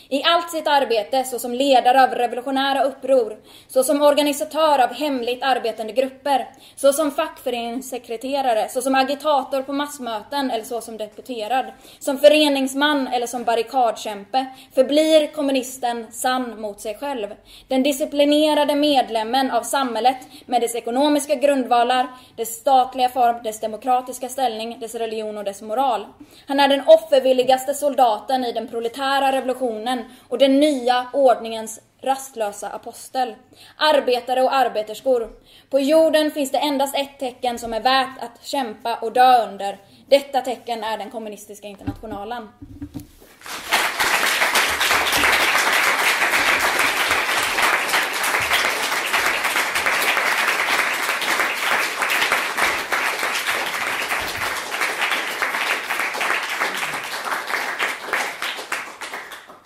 I 0.08 0.22
allt 0.24 0.50
sitt 0.50 0.66
arbete 0.66 1.24
såsom 1.24 1.54
ledare 1.54 2.02
av 2.02 2.10
revolutionära 2.10 2.84
uppror, 2.84 3.36
såsom 3.68 4.02
organisatör 4.02 4.78
av 4.78 4.92
hemligt 4.92 5.42
arbetande 5.42 5.92
grupper, 5.92 6.48
såsom 6.76 7.10
fackföreningssekreterare, 7.10 8.68
såsom 8.68 8.94
agitator 8.94 9.62
på 9.62 9.72
massmöten 9.72 10.50
eller 10.50 10.64
såsom 10.64 10.96
deputerad, 10.96 11.66
som 11.98 12.18
föreningsman 12.18 13.08
eller 13.08 13.26
som 13.26 13.44
barrikadkämpe, 13.44 14.46
förblir 14.74 15.26
kommunisten 15.26 16.06
sann 16.12 16.60
mot 16.60 16.80
sig 16.80 16.94
själv. 16.94 17.28
Den 17.68 17.82
disciplinerade 17.82 18.74
medlemmen 18.74 19.50
av 19.50 19.62
samhället 19.62 20.16
med 20.46 20.60
dess 20.60 20.74
ekonomiska 20.74 21.34
grundvalar, 21.34 22.06
dess 22.36 22.48
statliga 22.48 23.08
form, 23.08 23.42
dess 23.42 23.60
demokratiska 23.60 24.28
ställning, 24.28 24.80
dess 24.80 24.94
religion 24.94 25.38
och 25.38 25.44
dess 25.44 25.62
moral. 25.62 26.06
Han 26.46 26.60
är 26.60 26.68
den 26.68 26.82
offervilligaste 26.86 27.74
soldaten 27.74 28.44
i 28.44 28.52
den 28.52 28.68
proletära 28.68 29.32
revolutionen 29.32 29.72
revolutionen 29.82 30.04
och 30.28 30.38
den 30.38 30.60
nya 30.60 31.06
ordningens 31.12 31.80
rastlösa 32.00 32.68
apostel. 32.68 33.34
Arbetare 33.76 34.42
och 34.42 34.54
arbeterskor. 34.54 35.30
På 35.70 35.80
jorden 35.80 36.30
finns 36.30 36.50
det 36.50 36.58
endast 36.58 36.96
ett 36.96 37.18
tecken 37.18 37.58
som 37.58 37.72
är 37.72 37.80
värt 37.80 38.22
att 38.22 38.44
kämpa 38.46 38.96
och 38.96 39.12
dö 39.12 39.48
under. 39.48 39.78
Detta 40.08 40.40
tecken 40.40 40.84
är 40.84 40.98
den 40.98 41.10
kommunistiska 41.10 41.68
internationalen. 41.68 42.48